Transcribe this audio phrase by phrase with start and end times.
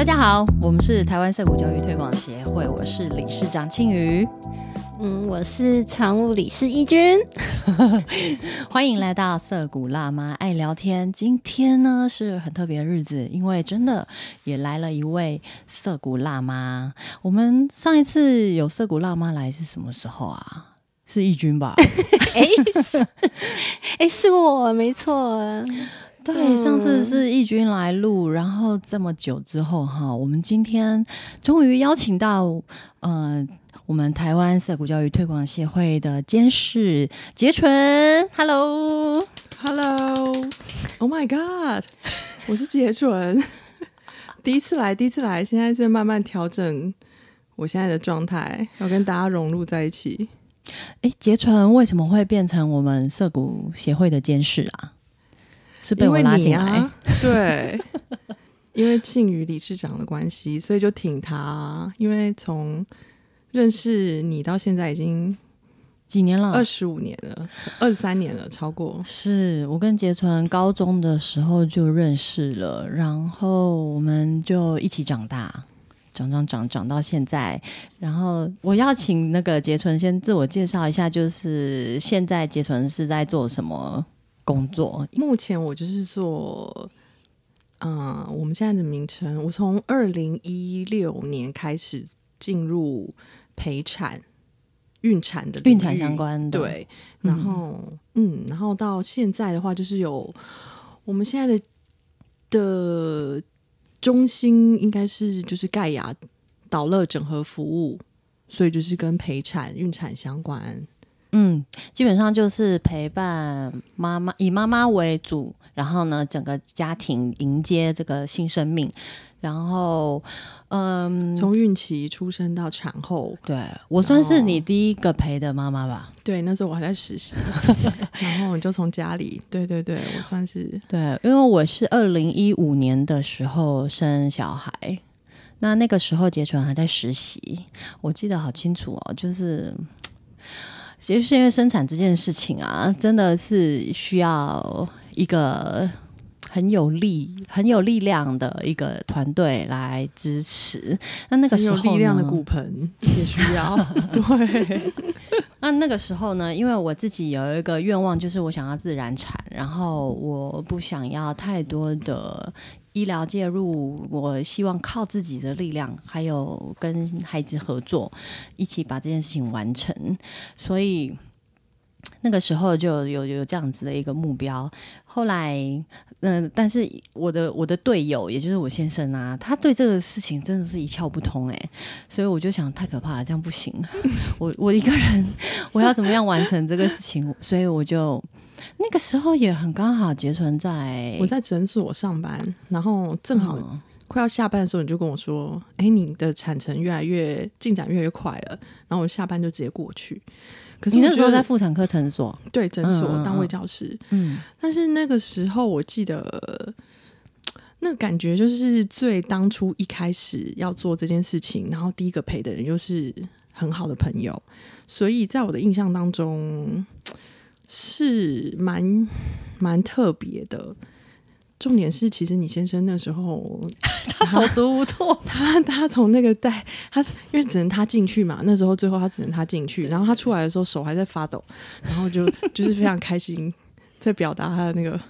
[0.00, 4.26] 大家好，我们是台湾色谷教育推广协会，我是理事长庆瑜，
[4.98, 7.18] 嗯，我是常务理事义军，
[8.70, 11.12] 欢迎来到色谷辣妈爱聊天。
[11.12, 14.08] 今天呢是很特别的日子，因为真的
[14.44, 16.94] 也来了一位色谷辣妈。
[17.20, 20.68] 我们上一次有色谷辣妈来是什么时候啊？
[21.04, 21.74] 是义军吧？
[22.34, 22.48] 哎，
[22.82, 23.06] 是，
[23.98, 25.62] 哎，是我，没错。
[26.22, 31.04] 对，上次是义军来录，然后这么久之后哈，我们今天
[31.42, 32.62] 终于邀请到，
[33.00, 33.48] 呃，
[33.86, 41.84] 我们台湾色谷教育推广协会的监事杰纯，Hello，Hello，Oh my God，
[42.48, 43.42] 我是杰纯，
[44.44, 46.92] 第一次来，第一次来，现在是慢慢调整
[47.56, 50.28] 我现在的状态，要跟大家融入在一起。
[51.00, 54.92] 哎，杰纯为什么会变成我们色谷协会的监事啊？
[55.80, 56.88] 是被我拉进来，
[57.22, 57.80] 对，
[58.74, 61.90] 因为庆宇理事长的关系，所以就挺他。
[61.96, 62.84] 因为从
[63.50, 65.36] 认识你到现在已经
[66.06, 69.02] 几年了，二十五年了，二十三年了，超过。
[69.06, 75.64] 是我跟杰纯高中的时候就认识了，然后我们就一起长大，
[76.12, 77.60] 长长长长到现在。
[77.98, 84.04] 然后我要请那个杰纯先自我介绍一下，就是现在杰纯是在做什么？
[84.44, 85.06] 工作？
[85.12, 86.90] 目前我就是做，
[87.78, 92.04] 嗯，我们现在的名称，我从二零一六年开始
[92.38, 93.14] 进入
[93.54, 94.20] 陪产、
[95.02, 96.88] 孕产的孕产相关的，对，
[97.20, 100.34] 然后嗯，然后到现在的话，就是有
[101.04, 101.64] 我们现在的
[102.50, 103.42] 的
[104.00, 106.14] 中心应该是就是盖亚
[106.68, 107.98] 导乐整合服务，
[108.48, 110.86] 所以就是跟陪产、孕产相关。
[111.32, 111.64] 嗯，
[111.94, 118.90] 基本上就是陪伴妈妈，以妈妈为主，然后呢，整个家庭迎接这个新生命，
[119.40, 120.22] 然后，
[120.68, 126.12] 嗯，从孕期出生到产后，对我算是你第一个陪的妈妈吧？
[126.24, 127.36] 对，那时候我还在实习，
[128.20, 134.72] 然后我就从家里，对对对，我算是对，因为我是二零一五年的时候生小孩，
[135.60, 137.60] 那那个时候杰纯还在实习，
[138.00, 139.72] 我记得好清楚哦，就是。
[141.00, 145.88] 其实是因为生产这件事情啊，真的是需要一个
[146.50, 150.98] 很有力、很有力量的一个团队来支持。
[151.30, 153.76] 那那个时候，力量的骨盆也需要。
[154.12, 154.92] 对。
[155.62, 162.52] 那那个时候呢，因为我自己有一个愿望，就是我想要自然产，然后我不想要太多的。
[162.92, 168.10] 医疗介入，我希望靠自己的力量，还有跟孩子合作，
[168.56, 169.94] 一起把这件事情完成。
[170.56, 171.16] 所以
[172.22, 174.68] 那个时候就有有这样子的一个目标。
[175.04, 175.58] 后来，
[176.20, 181.70] 嗯，但是我的我的队友，也就是我先生啊，他对这个事情真的是一窍不通哎，
[182.08, 183.72] 所以我就想，太可怕了，这样不行。
[184.38, 185.26] 我我一个人，
[185.72, 187.32] 我要怎么样完成这个事情？
[187.40, 188.22] 所以我就。
[188.78, 200.20] 那个时候也很刚好，结存在我在诊所上班，然后正好快要下班的时候，你就跟我说：“哎，你的产程越来越进展越来越快了。”然后我下班就直接过去。
[200.80, 203.96] 可是你那时候在妇产科诊所，对诊所当位教师。
[204.08, 206.74] 嗯，但是那个时候我记得，
[207.80, 213.14] 那感觉就是最当初一开始要做这件事情，然后第一个陪的人又是
[213.52, 214.42] 很好的朋友，
[214.86, 216.84] 所以在我的印象当中。
[217.72, 219.08] 是蛮
[219.60, 220.74] 蛮特别的，
[221.56, 223.64] 重点是，其实你先生那时候
[224.18, 231.42] 他手足无措， 他他从那个带他，因为只能他进去嘛，那时候最后他只能他进去，然后他出来的时候手还在发抖，
[231.84, 233.54] 然后就 就是非常开心，
[234.00, 235.00] 在表达他的那个。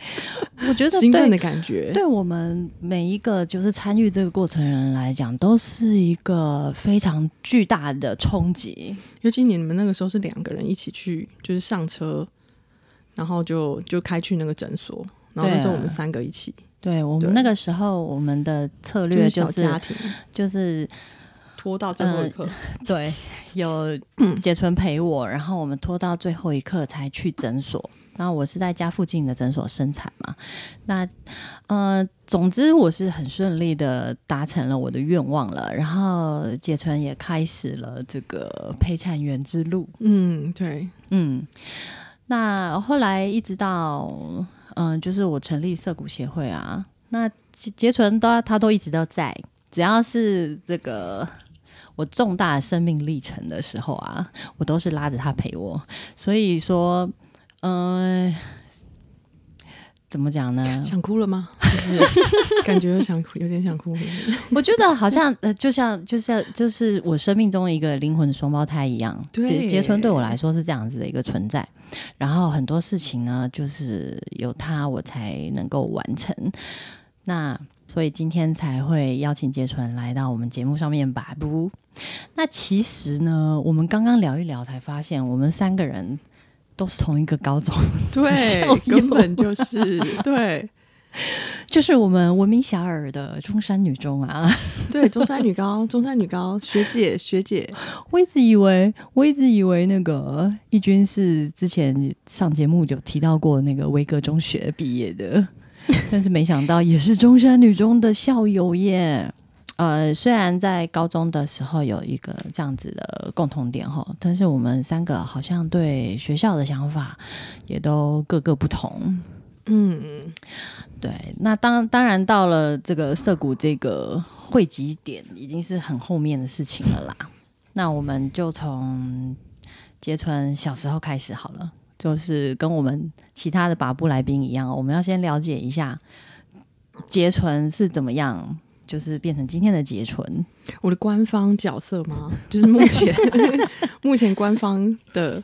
[0.68, 8.96] 我觉得兴奋的感觉，对我们每一个就是参与这个过程人来讲，都是一个非常巨大的冲击。
[9.22, 12.26] 尤其你们那个时候是两个人一起去，就是上车，
[13.14, 15.04] 然后就就开去那个诊所，
[15.34, 16.54] 然后那时候我们三个一起。
[16.80, 19.68] 对我们那个时候，我们的策略就是
[20.32, 20.88] 就是
[21.54, 22.48] 拖到最后一刻。
[22.86, 23.12] 对，
[23.52, 23.98] 有
[24.42, 27.90] 杰纯陪我，然后我们拖到最后一刻才去诊所。
[28.16, 30.36] 那我是在家附近的诊所生产嘛？
[30.84, 31.08] 那
[31.68, 39.88] 呃，总之我是很顺利的达成了我的愿望了，然后杰纯也开始了这个陪产员之路。
[40.00, 41.46] 嗯，对，嗯。
[42.26, 44.12] 那后来一直到
[44.74, 49.34] 嗯，就是我成立涩谷协会啊，那杰杰纯都他都一直都在，
[49.70, 51.26] 只要是这个
[51.96, 55.80] 我重大生命历程的时候啊，我都是拉着他陪我，
[56.14, 57.08] 所以说。
[57.60, 58.34] 嗯，
[60.08, 60.82] 怎么讲呢？
[60.82, 61.50] 想哭了吗？
[61.62, 63.96] 就是感觉想哭有点想哭。
[64.50, 71.66] 我觉得好像呃，就像就像就是我生命中一个灵魂双胞胎一样，对，结春对我来说是这样子的一个存在。
[72.18, 76.34] 然后很多事情呢，就是有他我才能够完成。
[77.24, 81.34] 那所以今天才会邀请杰纯来到我们节目上面吧？
[81.38, 81.70] 不，
[82.34, 86.18] 那其实呢，我们刚刚聊一聊才发现，我们三个人
[86.80, 87.74] 都是同一个高中，
[88.10, 90.66] 对，根本就是 对，
[91.66, 94.50] 就是我们闻名遐迩的中山女中啊，
[94.90, 97.70] 对，中山女高，中山女高学姐学姐，
[98.08, 105.46] 我一直以为，我一直以为那个义军是之前上节目有提到过那个威格中学毕业的。
[106.10, 109.30] 但是没想到也是中山女中的校友耶。
[109.80, 117.16] 呃，虽然在高中的时候有一个这样子的共同点哈，但是我们三个好像对学校的想法
[117.66, 119.18] 也都各个不同。
[119.64, 120.30] 嗯，
[121.00, 121.34] 对。
[121.38, 127.16] 那当当然到了这个涩谷这个汇集点，已经是很后面的事情了啦。
[127.72, 129.34] 那我们就从
[129.98, 131.72] 杰存小时候开始好了。
[131.98, 135.98] 就是跟我们其他的把布来宾一样，我们要先了解一下
[137.06, 138.58] 结纯是怎么样，
[138.90, 140.44] 就是变成今天的结纯。
[140.80, 142.28] 我的官方角色吗？
[142.48, 143.14] 就是目前
[144.02, 145.40] 目前官方的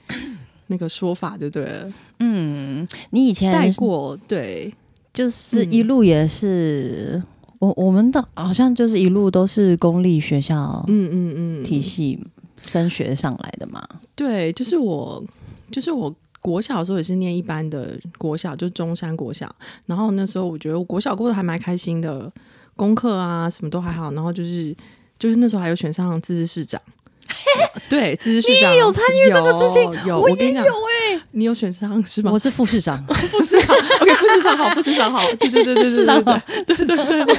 [0.66, 1.92] 那个说法，对不对？
[2.18, 4.74] 嗯，你以前带过，对，
[5.14, 7.22] 就是一路也是
[7.60, 12.18] 我我们的，好像就是一路都是公立学校，嗯嗯嗯，体系
[12.60, 13.86] 升学上来的嘛。
[14.16, 15.22] 对，就是我，
[15.70, 16.12] 就是我。
[16.42, 19.52] 国小的时候也是念一般的国小，就中山国小。
[19.86, 22.32] 然后那时候我觉得我国小过得还蛮开心的，
[22.76, 24.12] 功课啊什么都还好。
[24.12, 24.74] 然后就是
[25.18, 26.80] 就是那时候还有选上自治市长，
[27.88, 32.30] 对，自治市长有参与这个事情，有我也有哎，你有选上是吗？
[32.30, 36.06] 我是副市长， 副市长，OK，副市长好，副市长好， 对对对对对对
[36.66, 37.36] 对对对对。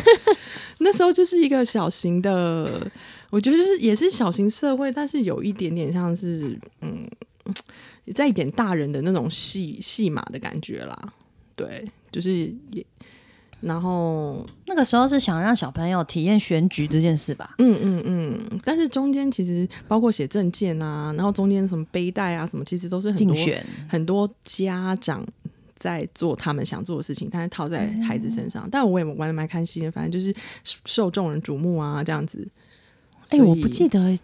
[0.80, 2.90] 那时候就是一个小型的，
[3.30, 7.08] 我觉得就是也是小型社会，但是有一点点像是嗯。
[8.16, 10.98] 在一点大人的那种戏戏码的感觉啦，
[11.58, 12.86] 对，就是也，
[13.62, 23.36] 然后那个时候是想让小朋友体验选举这件事吧，嗯嗯嗯，但是中间其实包括写证件啊，然后中间什么背带啊什么，其实都是很多
[23.90, 25.26] 很多家长
[25.76, 30.36] 在做他们想做的事情，但是套在孩子身上，但我也玩的蛮开心的，反正就是
[30.86, 32.48] 受众人瞩目啊这样子。
[33.30, 34.18] 哎，我不记得。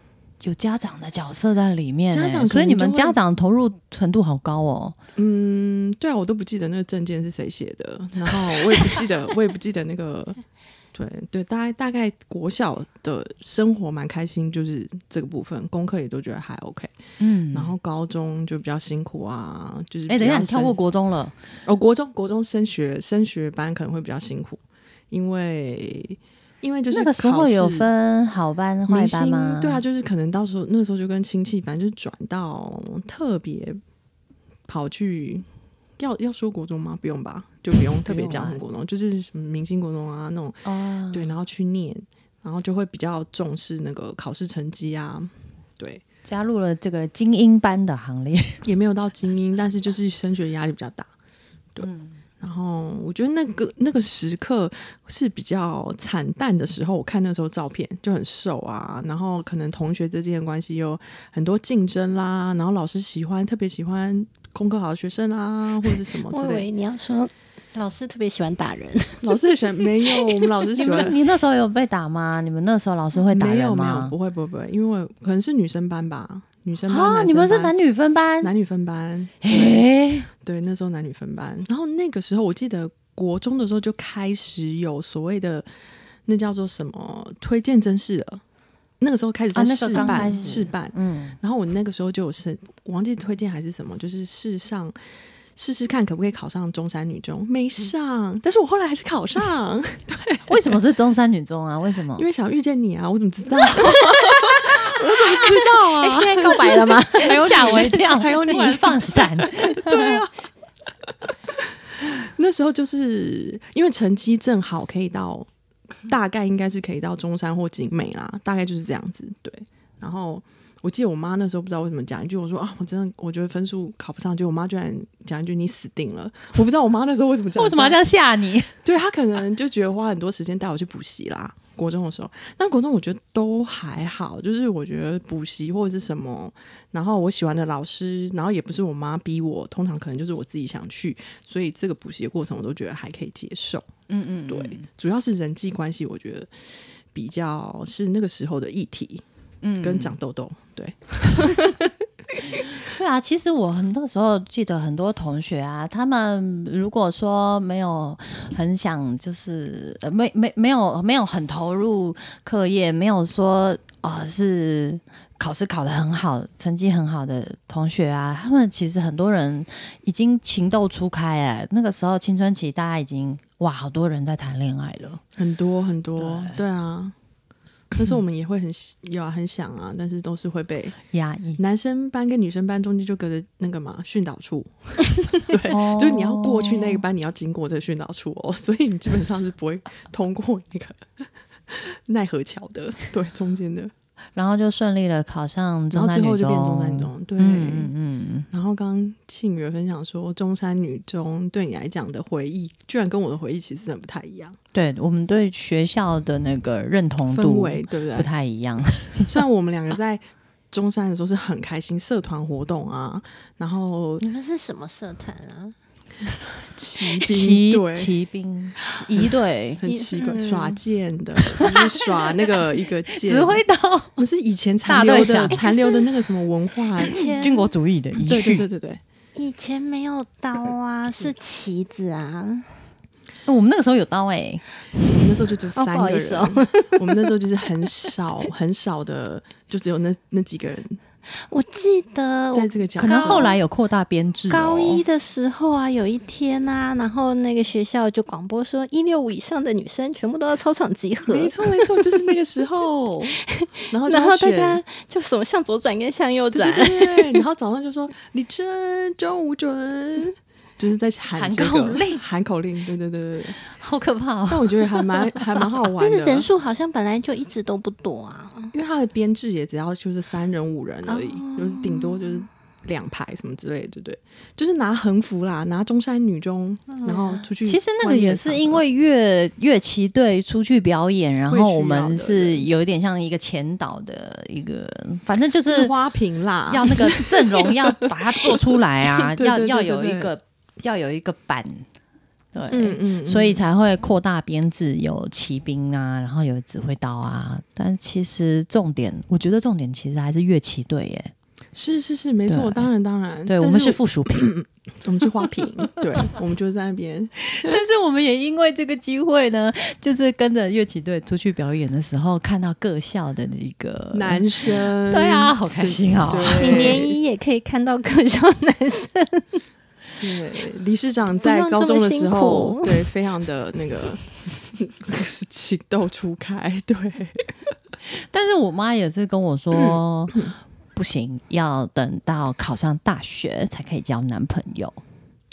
[0.43, 4.93] 有家长的角色在里面，家长，所以你们家长投入程度好高哦。
[5.15, 10.27] 嗯，对啊，我都不记得那个证件是谁写的， 然后我也不记得，我也不记得那个，
[10.91, 16.89] 对对，大概大概国小的生活蛮开心，就是这个部分，功课也都觉得还 OK。
[17.19, 21.31] 嗯，然后高中就比较辛苦啊，就是哎，等一下你跳过国中了，
[21.65, 24.59] 哦，国中国中升学升学班可能会比较辛苦，
[25.09, 26.19] 因为。
[26.63, 29.59] 因为就是那个时候有分好班坏班吗？
[29.61, 33.75] 对啊，就是可能到时候那个时候就跟亲戚，反正就转到特别
[34.65, 35.43] 跑去
[35.99, 36.97] 要要说国中吗？
[37.01, 41.93] 不用吧，就不用特别讲很国中，就是什么明星国中啊那种哦，对，然后去念，
[42.41, 45.21] 然后就会比较重视那个考试成绩啊，
[45.77, 51.05] 对，加入了这个精英班的行列， 也没有到精英，但是就是升学压力比较大，
[51.73, 51.85] 对。
[51.85, 51.99] 然
[52.53, 54.69] 后我觉得那个那个时刻
[55.07, 56.95] 是比较惨淡的时候。
[56.95, 60.97] 我看那时候照片就很瘦啊，然后可能同学之间的关系有
[61.31, 66.69] 很多竞争啦，然后老师喜欢特别喜欢功课好的学生啊，或者是什么之类。
[66.69, 67.27] 你要说
[67.73, 68.87] 老师特别喜欢打人，
[69.21, 70.23] 老师也喜欢没有？
[70.23, 72.39] 我们老师喜欢 你那时候有被打吗？
[72.41, 74.07] 你们那时候老师会打人吗？
[74.11, 76.29] 不会不会不会，因为可能是女生班吧。
[76.65, 78.41] 女生班，你们是男女分班？
[78.41, 81.57] 男女分班，哎，对，那时候男女分班。
[81.67, 85.63] 然后那个时候，我记得国中的时候就开始有所谓的
[86.25, 88.41] 那叫做什么推荐真试了。
[88.99, 91.29] 那个时候开始在试办试办，嗯。
[91.41, 94.89] 然后我那个时候就有试，忘记推荐还是什么，就是试上
[95.55, 98.39] 试试看可不可以考上中山女中，没上。
[98.41, 99.81] 但是我后来还是考上。
[100.07, 101.77] 对，为什么是中山女中啊？
[101.77, 102.15] 为什么？
[102.17, 103.09] 因为想遇见你啊！
[103.09, 103.57] 我怎么知道？
[105.03, 106.19] 我怎么知道啊？
[106.19, 107.01] 现在告白了吗？
[107.47, 108.17] 吓我一跳！
[108.19, 109.35] 还有你放闪，
[109.85, 110.29] 对啊。
[112.37, 115.45] 那时候就是因为成绩正好可以到，
[116.09, 119.23] 大概应该是可以到中山或景美啦，大概就是这样子。
[119.41, 119.53] 对。
[119.99, 120.41] 然后
[120.81, 124.93] 我记得我妈那时候不知道为什么讲一句，我说啊，我真的我觉得分数考不上，就我妈居然
[125.25, 126.29] 讲一句你死定了。
[126.57, 128.61] 我不知道我妈那时候为什么这样，为什么要这样吓你？
[128.83, 131.53] 对她可能就觉得花很多时间带我去补习啦。
[131.75, 136.51] 国中的时候，但国中我觉得都还好，就是我觉得补习或者是什么，
[136.91, 141.15] 然后我喜欢的老师，然后也不是我妈逼我，通常可能就是我自己想去，
[141.45, 143.83] 所以这个补习的过程我都觉得还可以接受。
[144.09, 146.47] 嗯嗯，对，主要是人际关系，我觉得
[147.11, 149.21] 比较是那个时候的议题，
[149.61, 150.93] 嗯，跟长痘痘，对。
[152.97, 158.17] 对啊，其实我很多时候记得很多同学啊，他们如果说没有
[158.55, 164.97] 很想，就是呃，没没没有没有很投入课业，没有说啊是
[165.37, 169.65] 考试考得很好，成绩很好的同学啊，他们其实很多人
[170.03, 177.11] 已经情窦初开哎，那个时候青春期大家已经哇，好多人在谈恋爱了，很多很多，对啊。
[177.97, 178.71] 但是我们也会很
[179.01, 181.55] 有啊，很想啊，但是都是会被压抑。
[181.59, 184.65] 男生班跟女生班中间就隔着那个嘛训导处，
[185.47, 189.79] 对，就是你要过去那个班，你要经过这个训导处哦， 所以你基本上是不会
[190.11, 190.85] 通过那个
[192.07, 193.89] 奈何桥的，对，中间的。
[194.33, 198.45] 然后就顺利的考上，然后最后就变中山中，对，嗯嗯。
[198.51, 204.53] 然后刚刚庆宇分享说，中山女中对你来讲的回忆，居然跟我的回忆其实真的不太一样。
[204.71, 208.17] 对我们对学校的那个认同度，对不对？
[208.17, 208.81] 不太一样。
[209.27, 210.19] 虽然我们两个在
[210.71, 213.21] 中山的时候是很开心，社团活动啊，
[213.57, 215.69] 然后你们是什么社团啊？
[216.75, 218.73] 骑兵，骑兵
[219.07, 223.75] 一队，很奇怪，耍剑的， 就是耍那个一个剑，指挥刀，
[224.15, 227.01] 不是以前残留的残留的那个什么文化，
[227.43, 228.99] 军国主义的遗绪，对对对对，
[229.35, 232.63] 以前没有刀啊，是旗子啊。
[233.45, 234.59] 我们那个时候有刀哎，
[234.93, 236.39] 我们那时候就只有三个人，
[236.99, 240.83] 我们那时候就是很少很少的，就只有那那几个人。
[241.49, 244.49] 我记得在这个角，可能后来有扩大编制。
[244.49, 251.33] 高一的时候啊，有一天啊，然后那个学校就广播说，一六五以上的女生全部都要操场集合。
[251.33, 253.23] 没错没错，就是那个时候。
[253.91, 257.31] 然后然后大家就什么向左转跟向右转，对。
[257.33, 260.33] 然后早上就说你真，中午准。
[260.83, 263.45] 就是在喊口令，喊口令，对对对对，
[263.79, 264.45] 好可怕！
[264.51, 266.11] 但我觉得还蛮还蛮好玩的。
[266.11, 272.37] 但是人数好像本来就一直都不多啊，因为它的编制也只要就是三人五人而已，就是顶多就是
[272.87, 274.19] 两排什么之类的，对不对？
[274.57, 277.65] 就是拿横幅啦，拿中山女中，然后出去。
[277.65, 284.85] 其实那个也是因为乐乐器队出去表演，然后我们是有一点像一个前导的一个，
[285.23, 290.37] 反正就是花瓶啦，要那个阵容要把它做出来啊， 要要有一个。
[290.81, 291.63] 要有一个版，
[292.51, 297.59] 对，嗯嗯，所以才会扩大编制，有骑兵啊，然后有指挥刀啊。
[297.73, 301.33] 但其实重点，我觉得重点其实还是乐器队，耶。
[301.75, 304.37] 是是是，没错，当然当然，对我们是附属品，
[305.05, 305.65] 我们是花瓶，
[305.95, 307.17] 对，我们就在那边。
[307.63, 316.29] 但是我们也因为这个机会呢，就是跟着乐器队出去表演的时候，看到各校的一个男生，对啊，好开心啊！
[316.61, 319.09] 你年一也可以看到各校男生。
[320.23, 323.99] 对，理事长在高中的时候，对，非常的那个
[325.49, 326.95] 情窦初开，对。
[328.31, 330.27] 但是我妈也是跟我说，
[330.93, 334.91] 不行，要等到考上大学才可以交男朋友。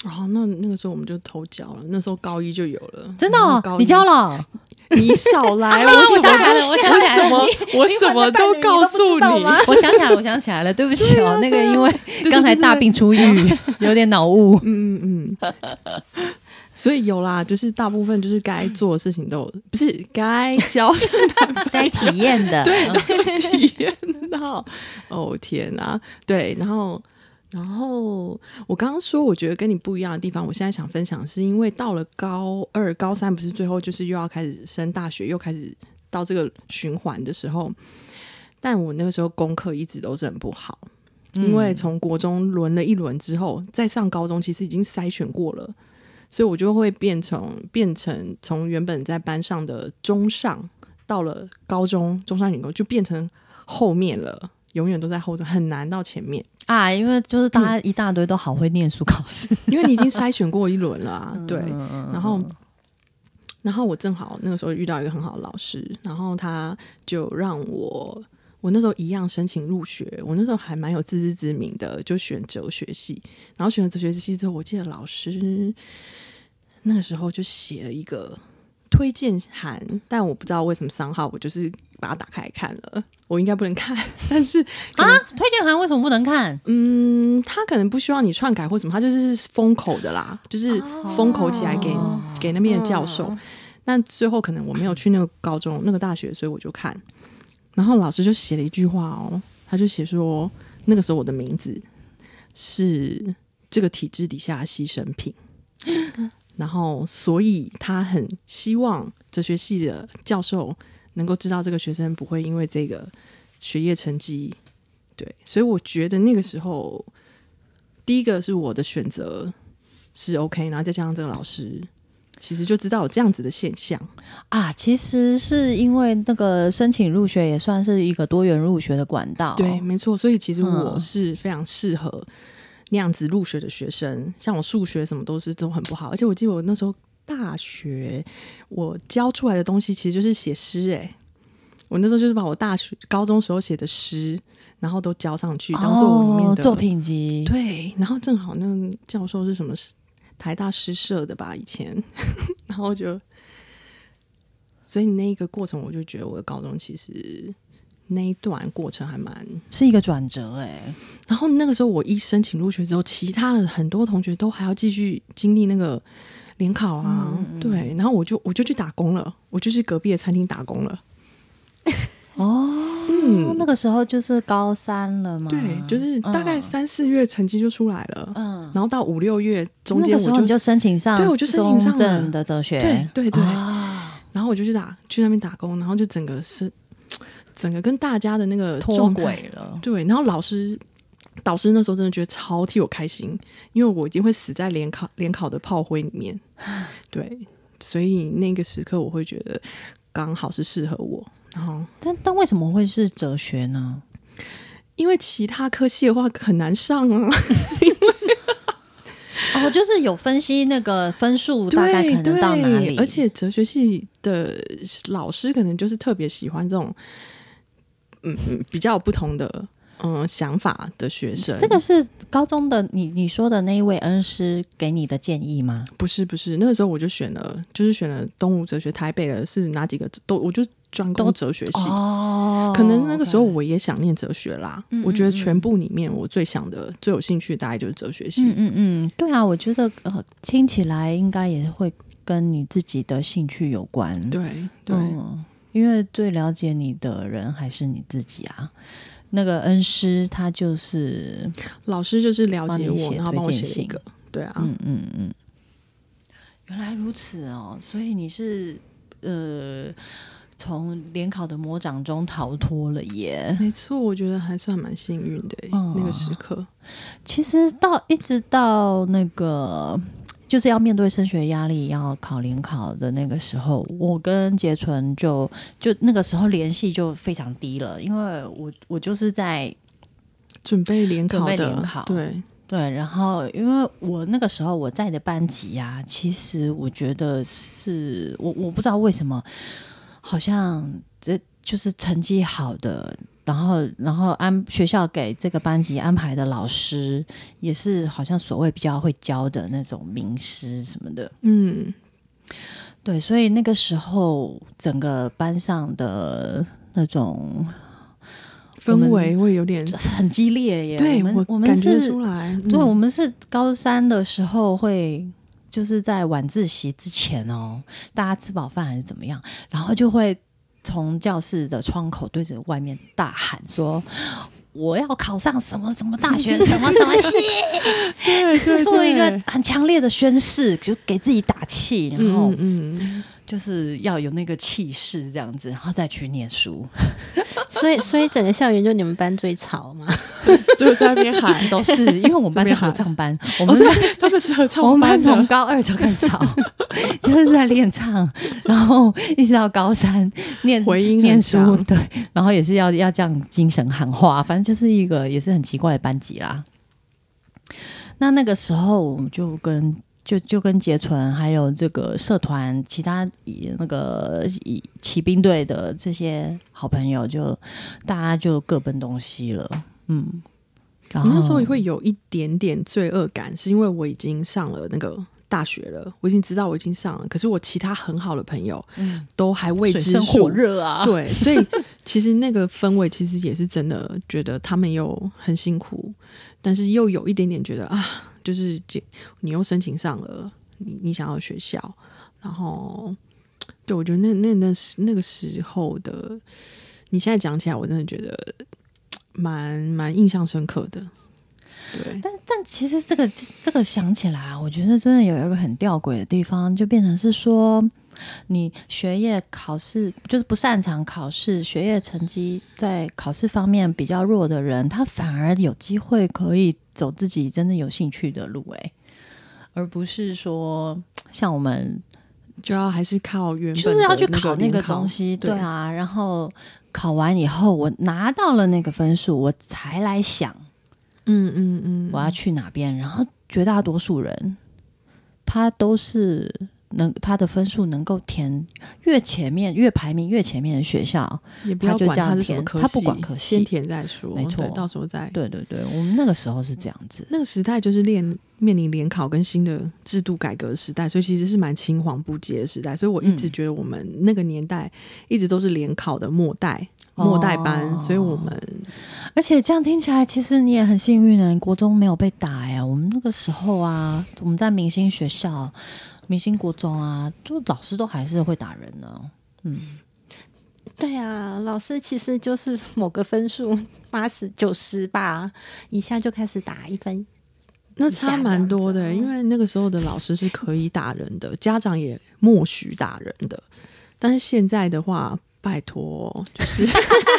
[0.04, 3.38] 哦，那那个时候我们就偷交了，那时候高一就有了，真的？
[3.78, 4.44] 你交了？
[4.92, 5.84] 你少来！
[5.86, 7.38] 我想起来了，我想起来了，
[7.74, 9.44] 我什么都告诉你。
[9.68, 11.94] 我想起来了，我想起来了，对不起哦，那个因为
[12.28, 14.58] 刚才大病初愈，有点脑雾。
[14.64, 16.02] 嗯嗯嗯。
[16.74, 20.92] 所以有啦，就是大部分就是该做的事情都不是该教、
[21.70, 23.94] 该体验的，对，体验
[24.28, 24.64] 到。
[25.08, 27.00] 哦天啊，对，然后。
[27.50, 35.76] 然后我刚刚说，我觉得跟你不一样的地方，我现在想分享，是因为到了高二、高三，不是最后就是又要开始升大学，又开始
[36.10, 37.72] 到这个循环的时候，
[38.60, 40.78] 但我那个时候功课一直都是很不好，
[41.34, 45.68] 因为从国中轮了一轮之后，再上高中，其实已经筛选过了，
[46.30, 50.70] 所以我就会变成变成从原本在班上的中上，
[51.04, 53.28] 到了高中中上女工就变成
[53.64, 54.50] 后面了。
[54.74, 56.92] 永远都在后头，很难到前面啊！
[56.92, 61.36] 因为就是大家一大堆都好会念书考试， 因为你已经筛选过一轮了啊。
[61.48, 61.58] 对，
[62.12, 62.40] 然后，
[63.62, 68.22] 然后我正好那个时候遇到一个很好的老师，然后他就让我，
[68.60, 73.20] 我那时候一样申请入学，我那时候还蛮有自知之明的，就选哲学系。
[73.56, 75.74] 然后选了哲学系之后，我记得老师
[76.82, 78.38] 那个时候就写了一个
[78.88, 83.02] 推荐函，但我不知道为什么三号，我就是把它打开看了。
[83.30, 83.96] 我应该不能看，
[84.28, 84.58] 但是
[84.96, 85.06] 啊，
[85.36, 86.60] 推荐函为什么不能看？
[86.64, 90.82] 嗯，他可能不希望你篡改或什么，他就是封口的啦，就是
[91.16, 91.94] 封口起来给
[92.40, 93.32] 给那边的教授。
[93.84, 97.00] 但最后可能我没有去那个高中、那个大学，所以我就看。
[97.74, 100.50] 然后老师就写了一句话哦，他就写说，
[100.86, 101.80] 那个时候我的名字
[102.52, 103.32] 是
[103.70, 105.32] 这个体制底下的牺牲品。
[106.58, 110.76] 然后，所以他很希望哲学系的教授
[111.20, 113.06] 能够知道这个学生不会因为这个
[113.58, 114.52] 学业成绩。
[115.14, 117.04] 对，所以我觉得那个时候，
[118.06, 119.52] 第一个是我的选择
[120.14, 121.78] 是 OK，然后再加上这个老师，
[122.38, 124.00] 其实就知道有这样子的现象
[124.48, 124.72] 啊。
[124.72, 130.16] 其实是因为那个申请入学也算是一个多元入学的管道，对，没错。
[130.16, 132.26] 所以其实我是非常适合
[132.88, 134.32] 那样子入学的学生。
[134.38, 136.94] 像我数学什么都是都很不好，而且我记得我那时候
[137.36, 138.24] 大学
[138.68, 141.14] 我教出来的东西其实就是写诗，哎，
[141.88, 144.40] 我那时候就是把我大学高中时候写的诗。
[144.80, 147.44] 然后都交上去，当做我里面的作品集。
[147.44, 149.74] 对，然后正好那个教授是什么
[150.38, 151.54] 台大诗社的吧？
[151.54, 152.02] 以前，
[152.66, 153.20] 然后就，
[154.82, 157.54] 所以那一个过程，我就觉得我的高中其实
[158.06, 160.94] 那一段过程还蛮是一个转折哎。
[161.28, 166.02] 然后那个时候我一申请入学之后，其他的很多同学都还要继续经历那个
[166.60, 171.00] 联考啊，对，然后我就我就去打工了，我就去隔壁的餐厅打工了。
[172.36, 172.76] 哦。
[173.12, 182.30] 嗯，那个时候就是高三了嘛，对，就是大概三四月成绩就出来了，嗯，然后到五六月中间，我就申请上，对，我就申请上了。
[182.30, 182.78] 的哲学，
[183.12, 183.42] 对对对，
[184.32, 186.70] 然后我就去打去那边打工，然后就整个是
[187.54, 190.78] 整个跟大家的那个脱轨了，对，然后老师
[191.42, 193.38] 导师那时候真的觉得超替我开心，
[193.72, 196.38] 因为我一定会死在联考联考的炮灰里面，
[197.10, 197.38] 对，
[197.80, 199.60] 所以那个时刻我会觉得
[200.12, 201.26] 刚好是适合我。
[201.54, 204.02] 然后，但但为什么会是哲学呢？
[204.96, 207.30] 因为其他科系的话很难上啊。
[209.54, 214.54] 哦，就是有分析那个分数大概可能到哪里，而且哲学系的
[215.08, 216.94] 老师可能就是特别喜欢这种，
[218.22, 219.66] 嗯嗯，比较不同的
[220.02, 221.56] 嗯想法的学生。
[221.58, 225.84] 这个是高中的你你说的那一位恩师给你的建议吗？
[225.96, 230.64] 不是不是，那个时候我就选了，就是选了东吴哲学，台北的是哪几个都我就。
[230.92, 234.82] 专攻哲学系，哦可能那个时候我也想念哲学啦。
[235.04, 238.42] 我觉得全部里面我最想的、最有兴趣，大概就是哲学系。
[238.46, 241.92] 嗯嗯嗯，对啊，我觉得呃，听起来应该也会
[242.24, 244.20] 跟你自己的兴趣有关。
[244.30, 244.96] 对对，
[245.70, 248.68] 因为最了解你的人还是你自己啊。
[249.30, 251.50] 那个恩师他就是
[251.86, 254.00] 老师，就是了解我，然后帮我写一个。
[254.30, 255.34] 对啊，嗯嗯嗯，
[256.66, 258.78] 原来如此哦，所以你是
[259.22, 259.92] 呃。
[260.62, 263.56] 从联考的魔掌中逃脱了耶！
[263.58, 266.66] 没错，我觉得还算蛮幸运的那个时刻。
[267.24, 269.98] 其实到一直到那个
[270.50, 279.72] 就是要面对升学压力，要考联考的那个时候，我跟杰纯就就那个时候联系就非常低了，因为我我就是在
[280.64, 282.90] 准备联考的对对。
[282.90, 289.40] 然后因为我那个时候我在的班级呀，其实我觉得是我我不知道为什么。
[290.22, 290.86] 好像
[291.18, 293.16] 这就是成绩好的，
[293.50, 297.24] 然后然后安学校给这个班级安排的老师
[297.58, 301.92] 也是好像所谓比较会教的那种名师什么的，嗯，
[303.02, 307.66] 对，所以那个时候整个班上的那种
[308.80, 309.84] 氛围会有点
[310.16, 310.96] 很激烈耶。
[310.96, 315.26] 对，我我们是出来，对，我们是高三的时候会。
[315.72, 317.80] 就是在晚自习之前哦，
[318.12, 320.36] 大家吃饱饭还是怎么样，然后就会
[320.90, 324.02] 从教室的窗口对着外面大喊说
[324.74, 327.36] ：“我要考上什么什么大学，什么什么系。
[328.50, 333.22] ”就是做一个很强烈的宣誓，就给自己打气，然后嗯。
[333.46, 336.86] 就是要有那个气势，这样子，然后再去念书。
[337.80, 340.06] 所以，所以整个校园就你们班最吵嘛，
[340.78, 343.78] 就在那边喊，都是 因为我们班是合唱班，我们
[344.18, 346.40] 他们是合唱班，我们班从高二就开始吵，
[347.22, 348.28] 就是在练唱，
[348.64, 350.30] 然后一直到高三
[350.62, 351.96] 念回音念书，对，
[352.32, 356.62] 然后也是要要这样精神喊话，反正就是一个也是很奇怪的班级啦。
[358.18, 359.96] 那那个时候我们就跟。
[360.24, 363.28] 就就跟杰纯还有这个社团其他
[363.78, 364.46] 那个
[365.00, 367.58] 骑兵队的这些好朋友，就
[368.06, 369.68] 大家就各奔东西了。
[370.08, 370.42] 嗯，
[371.10, 375.16] 然后那时候也会有一点点罪恶感，是因为我已经上了那个
[375.48, 378.84] 大学了，我已经知道我已经上了，可是我其他很好的朋友
[379.34, 381.04] 都还未知火热啊。
[381.06, 381.58] 对，所以
[382.04, 386.12] 其实那个氛围其实也是真的，觉得他们又很辛苦，
[386.60, 388.04] 但是又有一点点觉得啊。
[388.42, 388.80] 就是
[389.40, 391.94] 你又申请上了你你想要学校，
[392.40, 393.14] 然后
[393.84, 396.38] 对，我觉得那那那时那个时候的，
[397.10, 398.54] 你现在讲起来，我真的觉得
[399.32, 401.06] 蛮蛮印象深刻的。
[401.92, 403.28] 对，但但其实这个
[403.62, 407.82] 这个想起来，我觉得真的有一个很吊诡的地方，就变成是说，
[408.46, 418.92] 你学业考试就是不擅长考试，学业成绩在考试方面比较弱的人，他反而有机会可以走自己真正有兴趣的路，哎，
[419.72, 421.98] 而不是说像我们
[422.60, 426.52] 就要还是靠原就是要去考那个东西，对啊，然后
[426.92, 430.54] 考完以后我拿到了那个分数，我才来想。
[431.24, 432.94] 嗯嗯嗯，我要去哪边？
[432.98, 434.58] 然后绝大多数人，
[435.46, 436.52] 他都是
[436.90, 438.66] 能他的分数能够填
[439.04, 444.34] 越前面越排名越前面的学校，也不要管他是什么科他不管科系，先填再说。
[444.34, 445.30] 没错，到时候再。
[445.32, 448.24] 对对对，我们那个时候是这样子，那个时代就是练
[448.58, 452.96] 面临联考跟新的制度改革时代，所以其实是蛮青黄不接的时代。
[452.96, 454.90] 所以我一直觉得我们那个年代
[455.28, 456.88] 一直都是联考的末代。
[457.16, 458.58] 末代班，所以我们，
[459.34, 461.54] 而且这样听起来，其实你也很幸运呢。
[461.58, 462.86] 国中没有被打呀。
[462.86, 465.70] 我们那个时候啊，我们在明星学校、
[466.30, 469.20] 明星国中啊，就老师都还是会打人呢。
[469.64, 469.98] 嗯，
[470.96, 473.76] 对啊，老师其实就是某个分数
[474.10, 475.50] 八十九十吧，
[475.88, 477.26] 一下就开始打一分，
[477.96, 479.12] 那差蛮多的。
[479.12, 483.60] 因为那个时候的老师是可以打人的，家长也默许打人的，
[484.16, 485.36] 但是现在的话。
[485.62, 486.86] 拜托，就是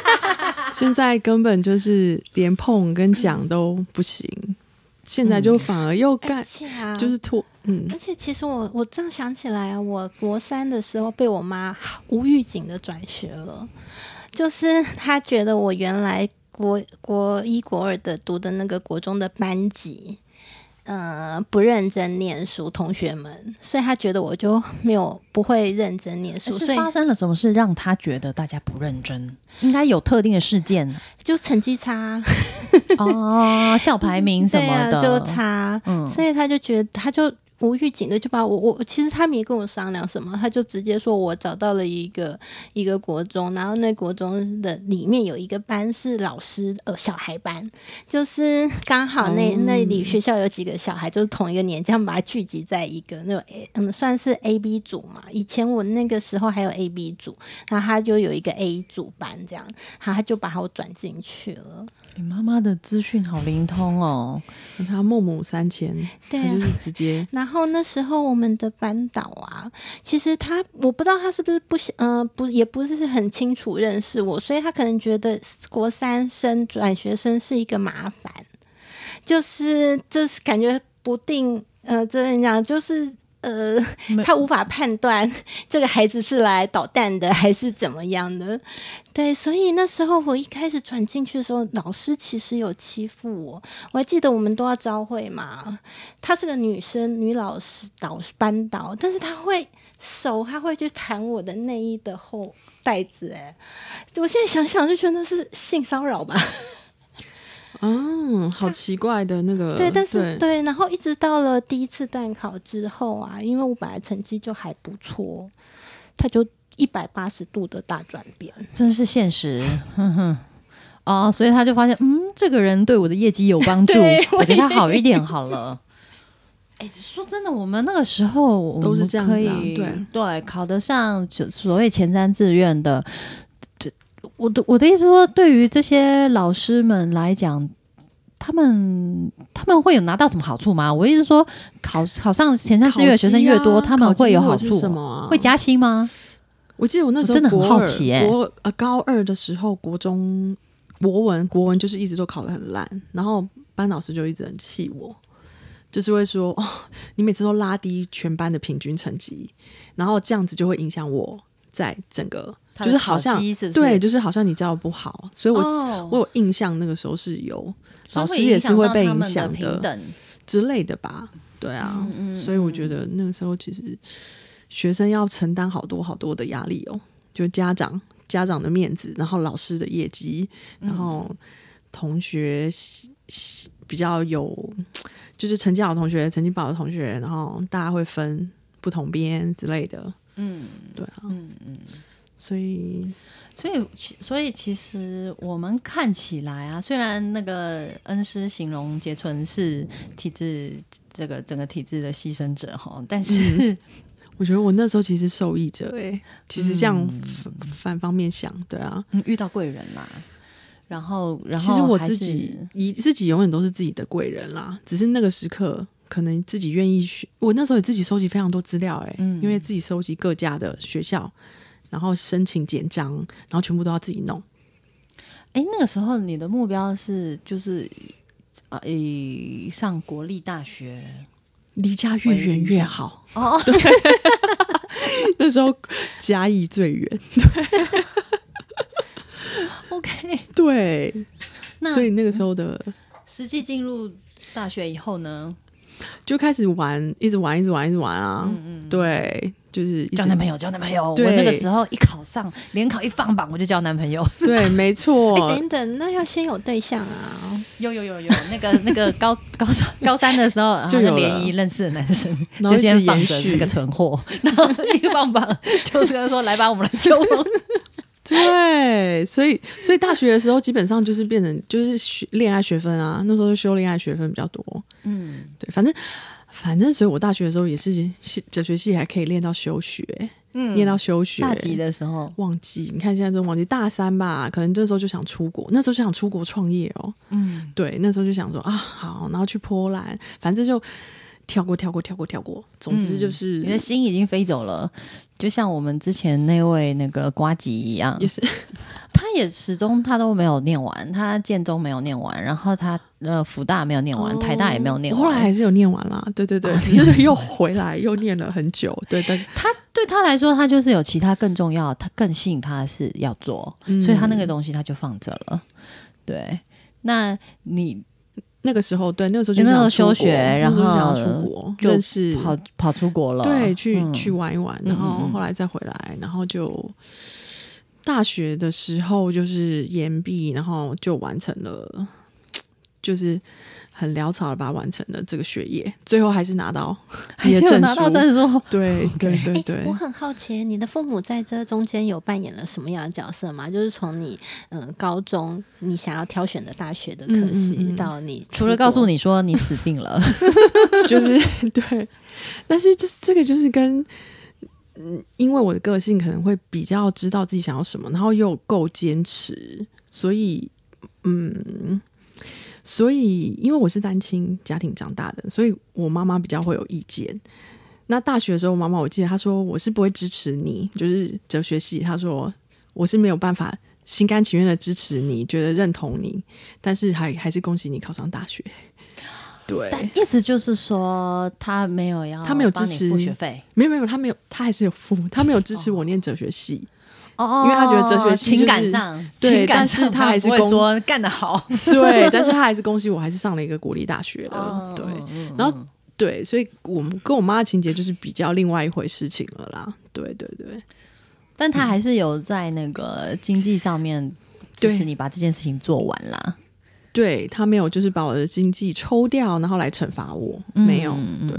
[0.75, 4.30] 现在根本就是连碰跟讲都不行，
[5.12, 6.41] 现在就反而又干，
[6.97, 7.86] 就是拖，嗯。
[7.91, 11.76] 而且其实我我这样想起来啊，我国三的时候被我妈
[12.08, 13.67] 无预警的转学了，
[14.32, 20.17] 就是她觉得我原来国国一国二的读的那个国中的班级。
[20.84, 26.52] 呃，不认真念书，同学们，所以他觉得我就没有不会认真念书。
[26.52, 29.38] 所以发生了什么事让他觉得大家不认真？
[29.62, 32.22] 应该有特定的事件，就成绩差
[32.98, 37.32] 哦，校排名什么的 就差，嗯，所以他就觉得他就。
[37.62, 42.38] 无预警的就把我我其实他没跟我商量什么，他就直接说我找到了一个
[42.74, 47.69] 一个国中，然后那国中的里面有一个班是老师呃小孩班，
[48.08, 53.43] 就是 刚好那那里学校有几个小孩就是同一个年，这样把它聚集在一个那种
[53.74, 55.24] 嗯算是 A B 组嘛。
[55.32, 57.36] 以前我那个时候还有 A B 组，
[57.69, 59.65] 然后他就有一个 A 组班这样，
[60.00, 61.86] 他他就把我转进去了。
[62.15, 64.41] 你妈妈的资讯好灵通哦，
[64.88, 65.95] 她孟母三迁，
[66.30, 67.26] 他就是直接。
[67.32, 69.71] 然后那时候我们的班导啊，
[70.04, 78.32] 其实他我不知道他是不是不呃不也不是很清楚认识我，所以他可能觉得国三生转学生是一个麻烦，
[79.26, 83.13] 就是就是感觉不定呃，这样讲就是。
[83.41, 83.80] 呃，
[84.23, 85.30] 他无法判断
[85.67, 88.60] 这个孩子是来捣蛋的还是怎么样的，
[89.12, 93.62] 对，所以那时候我一开始转进去的时候，老师其实有欺负我。
[93.91, 95.80] 我还记得我们都要招会嘛，
[96.21, 99.67] 她是个女生，女老师导班导，但是她会
[99.99, 103.56] 手，她会去弹我的内衣的后袋子，哎，
[104.17, 106.36] 我现在想想就觉得是性骚扰吧。
[107.82, 109.76] 嗯，好奇怪的那个。
[109.76, 115.50] 对，但是对，然后一直到了第一次段考之后啊，因为我本来成绩就还不错，
[116.15, 116.46] 他就
[116.78, 119.65] 一百八十度的大转变，真是现实。
[119.96, 120.38] 哼哼
[121.04, 124.00] 哦，所以他就发现，嗯，这个人对我的业绩有帮助，
[124.38, 125.80] 我对他好一点好了。
[126.78, 133.04] 哎，说真的，我们那个时候都是这样子，对对，考得上就所谓前三志愿的。
[134.41, 137.69] 我的我的意思说，对于这些老师们来讲，
[138.39, 140.91] 他们他们会有拿到什么好处吗？
[140.91, 141.45] 我意思说，
[141.80, 145.27] 考考上前三志愿的学生越多，他们会有好处什么？
[145.30, 146.10] 会加薪吗？
[146.77, 150.58] 我记得我那时候真的很好奇，国呃高二的时候，国中
[150.99, 155.15] 国文国文就是一直都考得很烂，然后班老师就一直很气我，
[155.91, 156.63] 就是会说哦，
[157.13, 159.51] 你每次都拉低全班的平均成绩，
[159.93, 161.39] 然后这样子就会影响我
[161.71, 162.56] 在整个。
[162.82, 163.41] 就是好像
[163.74, 165.62] 对，就是好像你教的不好，所以我
[166.10, 167.74] 我有印象，那个时候是有
[168.13, 170.00] 老师也是会被影响的
[170.46, 171.30] 之类的吧？
[171.60, 173.98] 对啊，所以我觉得那个时候其实
[174.67, 177.00] 学生要承担好多好多的压力哦，
[177.34, 181.30] 就家长家长的面子，然后老师的业绩，然后
[181.91, 182.70] 同学
[183.86, 184.74] 比较有
[185.38, 190.12] 就是成绩好的同学，成绩不好的同学，然后大家会分不同边之类的。
[190.38, 190.65] 嗯，
[190.96, 191.78] 对啊，嗯嗯。
[192.41, 193.06] 所以，
[193.54, 200.73] 所以，其所以，其实我们看起来啊，虽然那个恩师形容杰纯是体制
[201.13, 203.77] 这个整个体制的牺牲者哈，但是
[204.38, 210.08] 我觉得我那时候其实受益者哎，其实这样反反方面想，对啊，遇到贵人啦。
[210.88, 217.27] 然后，然后其实我自己以自己永远都是自己的贵人啦，只是那个时刻可能自己愿意学。
[217.38, 221.32] 我那时候也自己收集非常多资料哎，因为自己收集各家的学校，
[221.91, 223.13] 然后申请简章，
[223.49, 224.41] 然后全部都要自己弄。
[225.54, 227.88] 哎，那个时候你的目标是就是
[228.69, 228.82] 啊，
[229.71, 231.27] 上国立大学。
[231.75, 233.58] 离家越远越好哦。
[233.63, 233.73] 对，
[235.39, 235.73] 那时候
[236.19, 237.19] 嘉义最远。
[237.34, 238.04] 对，
[239.89, 241.25] OK，对。
[241.93, 242.80] 所以那个时候的
[243.25, 244.12] 实际进入
[244.54, 245.56] 大学以后呢？
[246.25, 248.43] 就开始玩，一直玩，一直玩，一直玩啊！
[248.47, 251.11] 嗯嗯，对，就是交男朋友，交男朋友。
[251.11, 254.25] 我那个时候一考上联考一放榜，我就交男朋友。
[254.39, 255.37] 对，没错。
[255.49, 257.63] 等等，那要先有对象啊！
[257.79, 267.27] 有有有有，那个那个 高高三高三的时候就联谊认识的男生，就先放着那个存货，然后一放榜就是跟他说：“来吧，我们来交往。”
[268.23, 274.63] 对，所以所以大学的时候基本上就是变成就是学恋爱学分啊，那时候就修恋爱学分比较多。
[275.03, 275.93] 嗯，对，反正
[276.47, 280.05] 反正，所以我大学的时候也是系哲学系，还可以练到休学，
[280.53, 281.41] 嗯，练到休学。
[281.41, 283.63] 大几的时候忘记，你看现在都忘记。
[283.65, 287.13] 大三吧，可能这时候就想出国，那时候就想出国创业哦。
[287.29, 290.81] 嗯，对，那时候就想说啊，好，然后去波兰，反正就
[291.47, 292.63] 跳过，跳过，跳过，跳过。
[292.79, 294.91] 总之就是你的心已经飞走了。
[295.41, 298.39] 就像我们之前那位那个瓜吉一样，也是，
[299.12, 306.23] 他也始终他都没有念完，他建中没有念完，然后他呃福大没有念完，台大也没有念完，后来还是有念完啦。
[306.36, 308.95] 对对对， 只是又回来又念了很久。
[309.10, 315.62] 对对， 他对他来说，他就是有其他更重要，他更吸引他的是要做，所以他那个东西他就放着了。
[316.23, 316.60] 对，
[317.01, 318.04] 那你。
[318.63, 326.89] 那个时候，对，那个时候就那时候休学，然后想要出国，就是跑跑出国了，对，去去玩一玩，然后后来再回来，然后就
[328.04, 332.08] 大学的时候就是研毕，然后就完成了，
[333.02, 333.39] 就是。
[334.01, 336.97] 很潦草的把它完成了这个学业，最后还是拿到，
[337.37, 338.59] 还是拿到证书。
[338.67, 343.69] 对对对对，我很好奇，你的父母在这中间有扮演了什么样的角色吗？
[343.69, 350.19] 就是从你嗯高中你想要挑选的大学的科系，到你除了告诉你说你死定了，
[351.07, 352.07] 就是对，
[352.65, 354.03] 但是这这个就是跟
[354.95, 360.67] 嗯，因为我的个性可能会比较知道自己想要什么，然后又够坚持，所以
[361.23, 362.01] 嗯。
[362.84, 367.39] 所以，因为我是单亲家庭长大的，所以我妈妈比较会有意见。
[368.08, 372.54] 那大学的时候，妈妈我记得她说我是不会支持你，就是哲学系，她说
[372.94, 376.44] 我是没有办法心甘情愿的支持你，觉得认同你，
[376.82, 378.63] 但是还还是恭喜你考上大学。
[379.67, 386.82] 对，但意思就是说他没有要，他没有支持付学费，没有没有，他没有，他还是有付，他没有支持我念哲学系。
[386.84, 386.89] 哦，
[387.38, 395.06] 因为他觉得哲学情感上对，但是他还是说干得好， 对，但是他还是恭喜我，还是上了一个国立大学了，对，
[395.58, 395.76] 然后
[396.15, 400.67] 对，所以我们跟我妈的情节就是比较另外一回事情了啦，对对对，
[401.56, 404.32] 但他还是有在那个经济上面
[404.76, 406.56] 支持你把这件事情做完啦，
[407.12, 411.17] 对他没有就是把我的经济抽掉，然后来惩罚我，没有，
[411.48, 411.58] 对。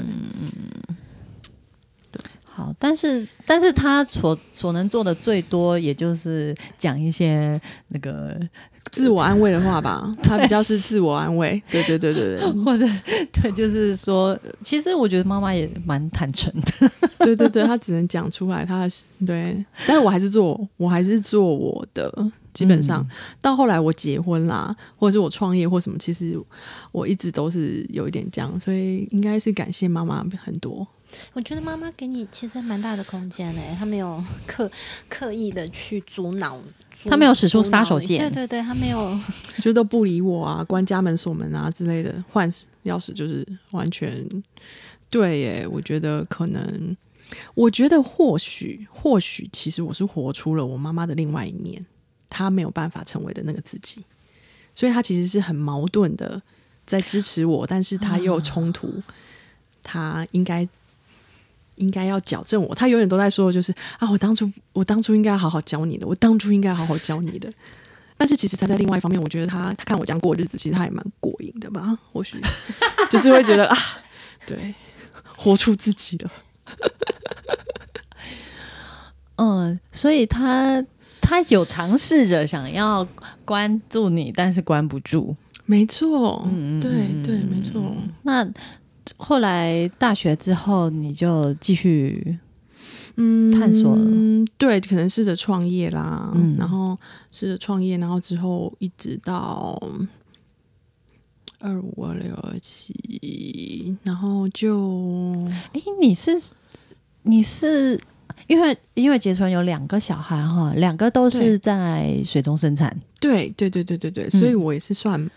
[2.63, 8.39] 好，但是但是他所所能做的最多，也就是讲一些那个
[8.91, 10.15] 自我安慰的话吧。
[10.23, 12.87] 他比较是自我安慰， 对对对对对，或者
[13.33, 16.91] 对，就是说，其实我觉得妈妈也蛮坦诚的。
[17.19, 18.89] 对对对，他只能讲出来，他
[19.27, 22.31] 对，但是我还是做，我还是做我的。
[22.53, 23.03] 基本上
[23.41, 26.39] 到后来我结婚啦，或者是我创业或什么，其实
[26.93, 30.87] 我一直都是有一点这样，所以应该是感谢妈妈很多。
[31.33, 34.71] 我觉得妈妈给你其实蛮大的空间嘞，她没有 刻
[35.09, 36.59] 刻意的去阻挠，
[37.05, 39.19] 她没有使出杀手锏，对对对，她没有，
[39.63, 42.51] 就都不理我啊，关家门锁门啊之类的，换
[42.85, 44.27] 钥匙就是完全
[45.11, 45.67] 对耶。
[45.71, 46.97] 我觉得可能，
[47.55, 51.85] 我觉得或许或许，其实我是活出了我妈妈的另外一面，
[52.29, 54.05] 她没有办法成为的那个自己，
[54.75, 56.41] 所以她其实是很矛盾的，
[56.87, 59.03] 在支持我，但是她又冲突，
[59.83, 60.69] 她应该。
[61.83, 67.53] 应该要矫正我，他永远都在说，就是啊，我当初我当初应该好好教你的，我当初应该好好教你的。
[68.17, 71.99] 但是其实他在另外一方面，我觉得他他看我这样过日子，其实他也蛮过瘾的吧？
[72.13, 72.41] 或许
[73.11, 73.77] 就是会觉得啊，
[74.47, 74.73] 对，
[75.37, 76.31] 活出自己了。
[79.37, 80.85] 嗯，所以他
[81.21, 83.05] 他有尝试着想要
[83.45, 85.35] 关注你，但是关不住。
[85.67, 86.91] 没错，嗯，对
[87.25, 87.97] 对，没错。
[88.23, 88.49] 那。
[89.17, 92.39] 后来大学之后，你就继续
[93.17, 94.05] 嗯，探索了。
[94.57, 96.99] 对，可能试着创业啦，嗯然后
[97.31, 99.81] 试着创业，然后之后一直到
[101.59, 106.41] 二五二六二七，然后就哎，你是
[107.23, 108.01] 你是
[108.47, 115.31] 因为因为杰纯有两个小孩哈，两个都是在水中生产，对对对对对对，所以我也是算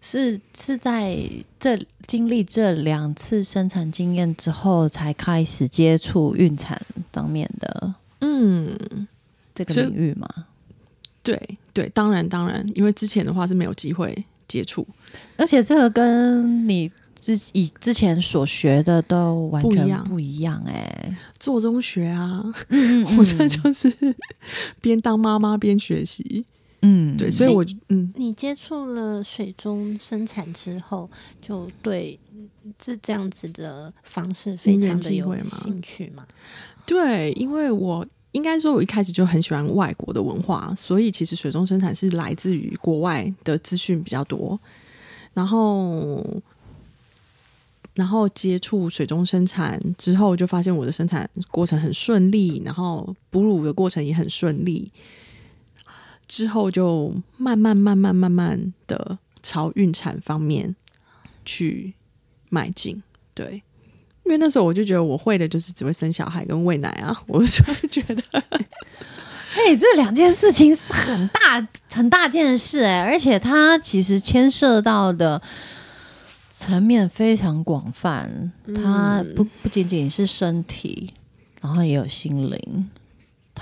[0.00, 1.18] 是是在
[1.58, 6.80] 这经历这两次生产经验之后，才开始接触孕产
[7.12, 9.06] 方面的嗯，
[9.54, 10.28] 这个领域嘛？
[11.22, 14.86] 对对，当然当然，因为之前的话是没有机会接触，
[15.36, 23.94] 而且这个跟你之以之前所学的都完全不一样哎、做中学啊，嗯 我这就是
[24.80, 26.46] 边当妈妈边学习，
[26.82, 28.12] 嗯对，所以我嗯。
[28.16, 32.18] 你接触了水中生产之后，就对
[32.78, 36.26] 这这样子的方式非常的有兴趣嘛？
[36.86, 44.58] 对，因为我应该说，我一开始就很喜欢外国的文化，所以其实水中生产是来自于国外的资讯比较多，
[45.34, 46.24] 然后。
[47.92, 54.90] 然后接触水中生产之后，就发现我的生产过程很顺利，然后哺乳的过程也很顺利。
[56.30, 60.76] 之后就慢慢、慢慢、慢慢的朝孕产方面
[61.44, 61.92] 去
[62.50, 63.02] 迈进。
[63.34, 63.60] 对，
[64.24, 68.22] 因为那时候我就觉得我会的就是只会生小孩跟喂奶啊，我就觉得
[69.52, 75.42] 哎、这两件事情是很大很大件事哎、而且它其实牵涉到的
[76.52, 81.12] 层面非常广泛，它不不仅仅是身体，
[81.60, 82.88] 然后也有心灵，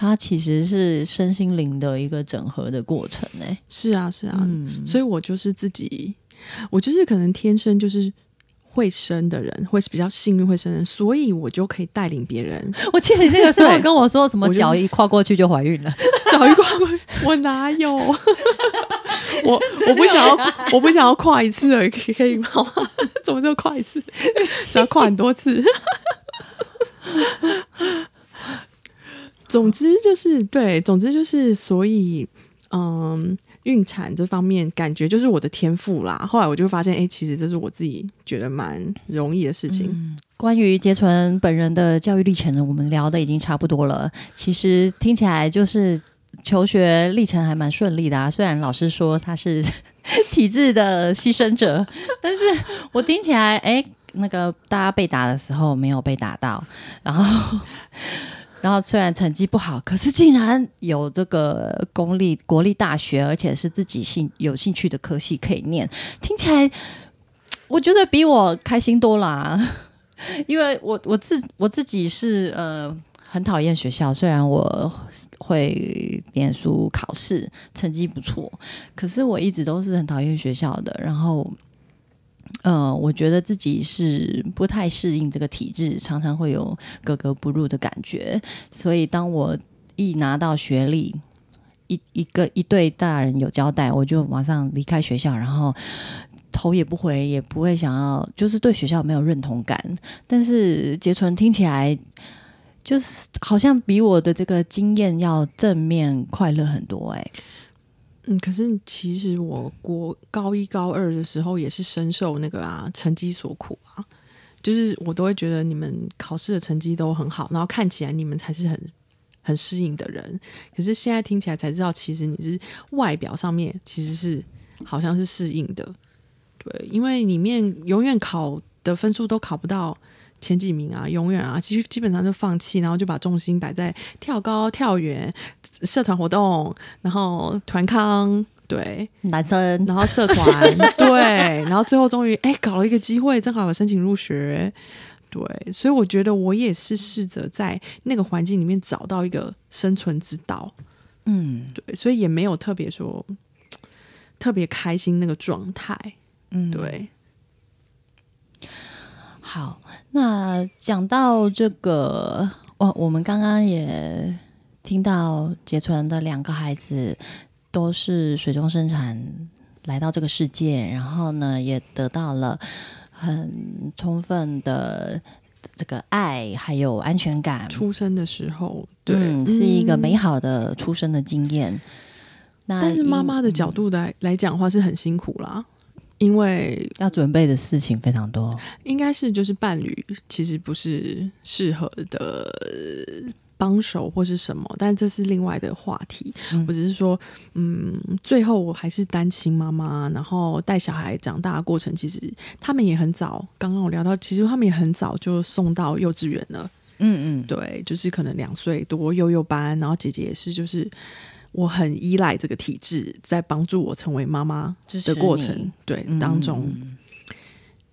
[0.00, 6.14] 它其实是身心灵的一个整合的过程哎、是啊是啊，嗯，所以我就是自己，
[6.70, 8.12] 我就是可能天生就是
[8.68, 15.92] 会生的人，会是比较幸运会生人，所以我就可以带领别人 我记得你那个时候跟我说什么脚一跨过去就怀孕了，
[16.30, 17.92] 脚一跨过去，我哪有？
[17.96, 18.14] 我
[19.88, 22.48] 我不想要，我不想要跨一次而已，可以可以吗？
[23.24, 24.00] 怎么就跨一次？
[24.64, 25.61] 想要跨很多次？
[29.48, 32.28] 总之就是对，总之就是，所以
[32.70, 36.18] 嗯，孕产这方面感觉就是我的天赋啦。
[36.28, 40.16] 后来我就发现，哎、其实这是我自己觉得蛮容易的事情。
[40.37, 44.11] 关于杰纯本人的教育历程呢，我们聊的已经差不多了。
[44.37, 45.98] 其实听起来就是
[46.44, 48.30] 求学历程还蛮顺利的啊。
[48.30, 49.64] 虽然老师说他是
[50.30, 51.84] 体制的牺牲者，
[52.20, 52.44] 但是
[52.92, 53.82] 我听起来，哎，
[54.12, 56.62] 那个大家被打的时候没有被打到，
[57.02, 57.58] 然后。
[58.60, 65.88] 然后虽然成绩不好，可是竟然有这个公立国立大学，而且是自己兴有兴趣的科系可以念，
[66.20, 66.70] 听起来
[67.68, 69.58] 我觉得比我开心多啦、
[70.46, 72.96] 因为我我自我自己是呃
[73.28, 74.92] 很讨厌学校，虽然我
[75.38, 78.50] 会念书考试，成绩不错，
[78.94, 80.98] 可是我一直都是很讨厌学校的。
[81.02, 81.48] 然后，
[82.62, 88.40] 呃，我觉得自己是不太适应这个体制，常常会有格格不入的感觉。
[88.70, 89.56] 所以，当我
[89.96, 91.14] 一拿到学历，
[91.87, 95.74] 一一个一对大人有交代，我就马上离开学校，然后
[96.50, 99.82] 头也不回，也不会想要，就是对学校没有认同感。
[100.26, 101.96] 但是杰纯听起来，
[102.82, 107.30] 就是好像比我的这个经验要正面快乐很多、哎，
[108.30, 114.04] 嗯，可是其实我国高一高二的时候也是深受那个啊成绩所苦啊，
[114.60, 118.78] 就是我都会觉得你们考试的成绩都很好，然后看起来你们才是很
[119.40, 120.38] 很适应的人，
[120.76, 122.60] 可是现在听起来才知道，其实你是
[122.90, 124.44] 外表上面其实是
[124.84, 125.94] 好像是适应的，
[126.58, 129.96] 对，因为里面永远考的分数都考不到。
[130.40, 135.33] 前几名啊，永远啊，基基本上就放弃，然后就把重心摆在跳高、跳远、
[135.83, 139.85] 社团活动，然后团康，对，男生。
[139.87, 144.72] 然后社团， 对，然后最后终于哎搞了一个机会，正好有申请入学，
[145.31, 150.72] 对，所以我觉得我也是试着在那个环境里面找到一个生存之道，
[151.24, 151.66] 嗯。
[151.74, 153.24] 对，所以也没有特别说
[154.39, 155.97] 特别开心那个状态，
[156.51, 157.09] 嗯，对，
[159.51, 159.80] 好，
[160.11, 164.34] 那讲到这个，哦，我们刚刚也
[164.82, 167.16] 听到杰纯的两个孩子
[167.70, 169.49] 都是水中生产
[169.86, 172.61] 来到这个世界，然后呢，也得到了
[173.11, 175.18] 很充分的
[175.74, 179.99] 这个爱，还有安全感，出生的时候，对，嗯，是一个嗯。
[179.99, 181.80] 美好的出生的经验。
[182.66, 185.64] 那但是妈妈的角度来来讲的话是很辛苦啦，
[186.18, 192.52] 因为要准备的事情非常多，应该是就是伴侣其实不是适合的
[193.56, 196.32] 帮手或是什么，但这是另外的话题。
[196.66, 197.18] 我只是说，
[197.54, 202.20] 嗯，最后我还是单亲妈妈，然后带小孩长大的过程，其实
[202.60, 203.44] 他们也很早。
[203.58, 206.70] 刚刚我聊到，其实他们也很早就送到幼稚园了。
[206.98, 210.88] 嗯嗯，对，就是可能两岁多幼幼班，然后姐姐也是，就是
[211.59, 216.72] 我很依赖这个体制，在帮助我成为妈妈的过程，对当中。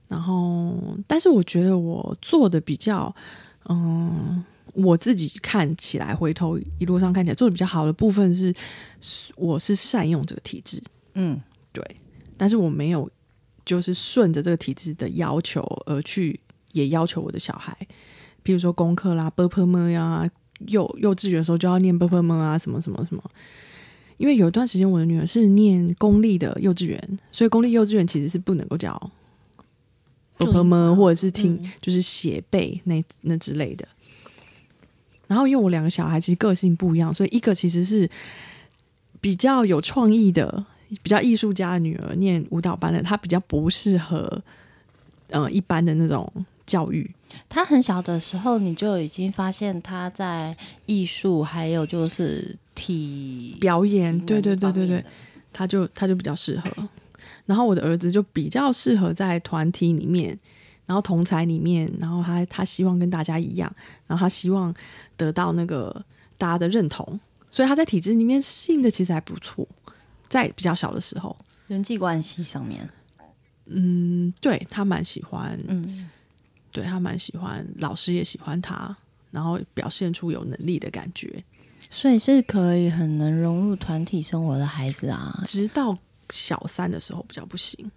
[0.07, 3.13] 然后，但是我觉得我做的比较，
[3.68, 4.43] 嗯，
[4.74, 8.53] 我自己看起来回头一路上看起来做的比较好的部分是，
[9.36, 10.80] 我是善用这个体制，
[11.16, 11.41] 嗯，
[11.72, 11.84] 对，
[12.38, 13.09] 但是我没有
[13.66, 16.39] 就是顺着这个体制的要求而去，
[16.74, 17.76] 也要求我的小孩。
[18.43, 20.30] 比如说功课啦，b p m 呀，
[20.68, 23.24] 幼幼稚园的时候就要念 b m 啊，什么什么什么。
[24.18, 29.12] 因为有一段时间我的女儿是念公立的幼稚园，所以公立幼稚园其实是不能够叫
[30.38, 33.88] b m 或者是听就是写背那那之类的。
[35.28, 38.10] 然后因为我两个小孩其实个性不一样，所以一个其实是
[39.20, 40.66] 比较有创意的、
[41.03, 44.41] 比较艺术家的女儿念舞蹈班的，她比较不适合
[45.30, 46.32] 嗯一般的那种。
[46.68, 47.08] 教育，
[47.48, 50.56] 他很小的时候，你就已经发现他在
[50.86, 55.06] 艺术，还有就是体表演，对对对对对，
[55.54, 56.90] 他就他就比较适合。
[57.46, 60.38] 然后我的儿子就比较适合在团体里面，
[60.86, 63.72] 然后同才里面，然后他他希望跟大家一样，
[64.08, 64.74] 然后他希望
[65.16, 66.04] 得到那个
[66.38, 67.20] 大家的认同，
[67.52, 69.68] 所以他在体制里面适应的其实还不错，
[70.28, 71.36] 在比较小的时候，
[71.68, 72.90] 人际关系上面，
[73.68, 76.10] 嗯，对他蛮喜欢，嗯。
[76.76, 78.93] 对他蛮喜欢，老师也喜欢他，
[79.32, 81.41] 然后表现出有能力的感觉，
[81.89, 85.41] 所以是可以很能融入团体生活的孩子啊。
[85.45, 85.97] 直到
[86.32, 87.89] 小三的时候比较不行。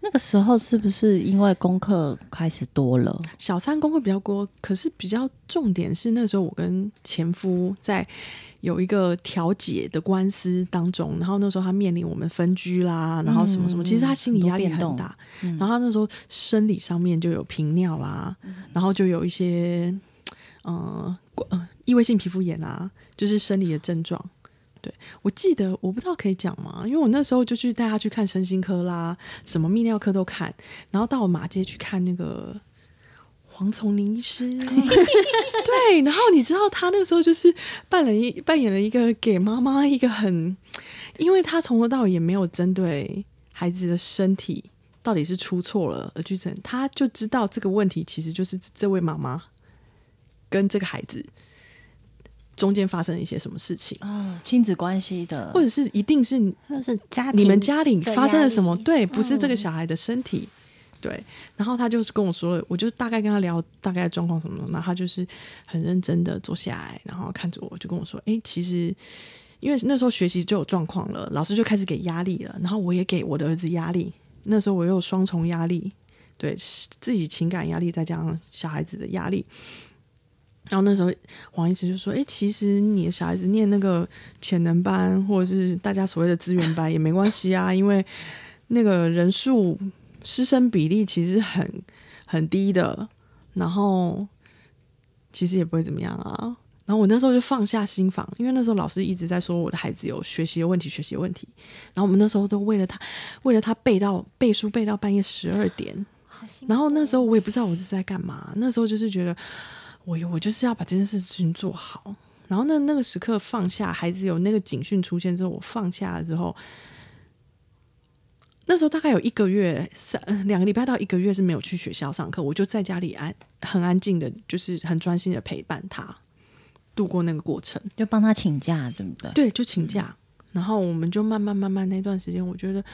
[0.00, 3.20] 那个时候是不是因为功课开始多了？
[3.38, 8.06] 小三功课比较多，可是比较重点是那时候我跟前夫在
[8.60, 15.16] 有一个调解的官司当中，然后那时候他面临我们分居啦，然后什么什么，其实他心理压力很大。
[15.40, 18.34] 然后他那时候生理上面就有频尿啦，
[18.72, 19.94] 然后就有一些
[20.64, 21.14] 嗯
[21.50, 24.24] 呃异位性皮肤炎啊，就是生理的症状。
[24.84, 26.82] 对，我记得我不知道可以讲吗？
[26.84, 30.52] 因为我那时候就去带他去看身心科啦，什么泌尿科都看，
[30.90, 32.54] 然后到我马街去看那个
[33.46, 34.46] 黄崇宁医师。
[34.60, 37.54] 对，然后你知道他那个时候就是
[37.88, 40.54] 扮了一扮演了一个给妈妈一个很，
[41.16, 44.62] 因为他从头到尾也没有针对孩子的身体
[45.02, 49.42] 到底是出错了而去诊，他就知道这个问题其实就是这位妈妈
[50.50, 51.24] 跟这个孩子。
[52.56, 54.40] 中间发生了一些什么事情啊？
[54.44, 56.38] 亲子关系的，或者是一定是，
[56.68, 58.76] 那是家你们家里发生了什么？
[58.78, 60.48] 对，不是这个小孩的身体。
[61.00, 61.22] 对，
[61.54, 65.26] 然后他就是跟我说了，我就大概跟他聊大概的状况什么的，然后他就是
[65.66, 68.94] 很认真的坐下来，然后看着我就跟我说：“哎，其实
[69.60, 74.10] 因为那时候学习就有状况了，老师就开始给压力了，然后我也给我的儿子压力。
[74.44, 75.92] 那时候我又有双重压力，
[76.38, 76.56] 对
[77.00, 79.44] 自己情感压力再加上小孩子的压力。”
[80.70, 81.12] 然后那时候
[81.50, 84.08] 黄医师就说：“哎，其实你的小孩子念那个
[84.40, 88.02] 潜能班，或者是大家所谓的资源班也没关系啊， 因为
[88.68, 89.78] 那个人数
[90.22, 91.82] 师生比例其实很
[92.24, 93.06] 很低的，
[93.52, 94.26] 然后
[95.34, 96.56] 其实也不会怎么样啊。
[96.86, 101.46] 然后我那时候就放下心房，因为那时候老师一直在说我的孩子有学习的问题，学习的问题。
[101.92, 102.98] 然后我们那时候都为了他，
[103.42, 105.94] 为了他背到背书背到半夜十二点。
[106.66, 109.36] 然后那时候我也不知道我是在干嘛，那时候就是觉得。”
[110.04, 112.14] 我我就是要把这件事情做好，
[112.48, 116.54] 然后那那个时刻放下，孩子有那个警讯出现之后，我放下了之后，
[118.66, 126.14] 那时候大概有一个月三两个礼拜到一个月是没有去学校上课，我就在家里安很安静的，就是很专心的陪伴他
[126.94, 129.30] 度过那个过程，就帮他请假，对不对？
[129.32, 130.14] 对，就请假，
[130.52, 132.84] 然后我们就慢慢慢慢那段时间，我觉得。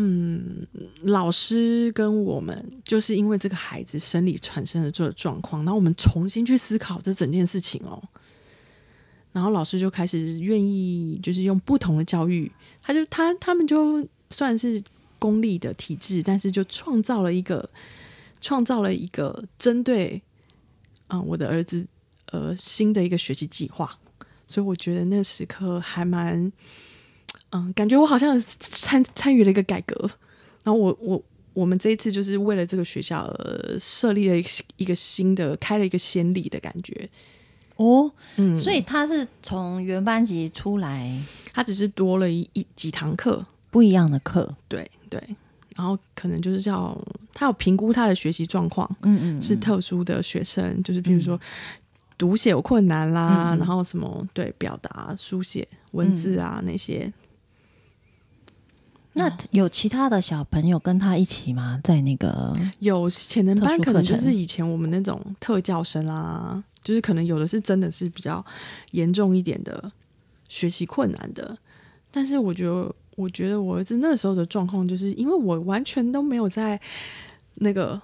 [0.00, 0.64] 嗯，
[1.02, 8.00] 老师跟我们就是因为这个孩子生理产生的这个状况，然后我们重新去思考这整件事情哦。
[9.32, 12.48] 然后老师就开始愿意，就是用不同的教育，
[12.80, 14.80] 他就他他们就算是
[15.18, 17.68] 公立的体制，但是就创造了一个
[18.40, 20.22] 创造了一个针对
[21.08, 21.84] 嗯我的儿子
[22.30, 23.98] 呃新的一个学习计划，
[24.46, 26.52] 所以我觉得那时刻还蛮。
[27.50, 29.96] 嗯，感觉我好像参参与了一个改革，
[30.62, 31.22] 然后我我
[31.54, 37.08] 我们这一次就是为了这个学校而设立了一个一个新的开了一个先例的感觉。
[37.76, 41.10] 哦，嗯，所以他是从原班级出来，
[41.52, 45.22] 他只是多了一一几堂课，不一样的课，对对，
[45.74, 47.00] 然后可能就是叫
[47.32, 51.40] 他有评估他的学习状况，嗯嗯，是特殊的学生，就是比如说
[52.18, 57.10] 读写有困难啦，然后什么对表达、书写、文字啊那些。
[59.18, 61.80] 那有其他的小朋友跟他一起吗？
[61.84, 68.44] 在那个有潜能班，可能就是以前我们那种特教生啦，就是可能有的是真的是比较
[68.92, 69.90] 严重一点的
[70.48, 71.56] 学习困难的，
[72.10, 76.80] 但是我觉得，我觉得我儿子那时候的状况，就是因为我完全都没有在
[77.56, 78.00] 那个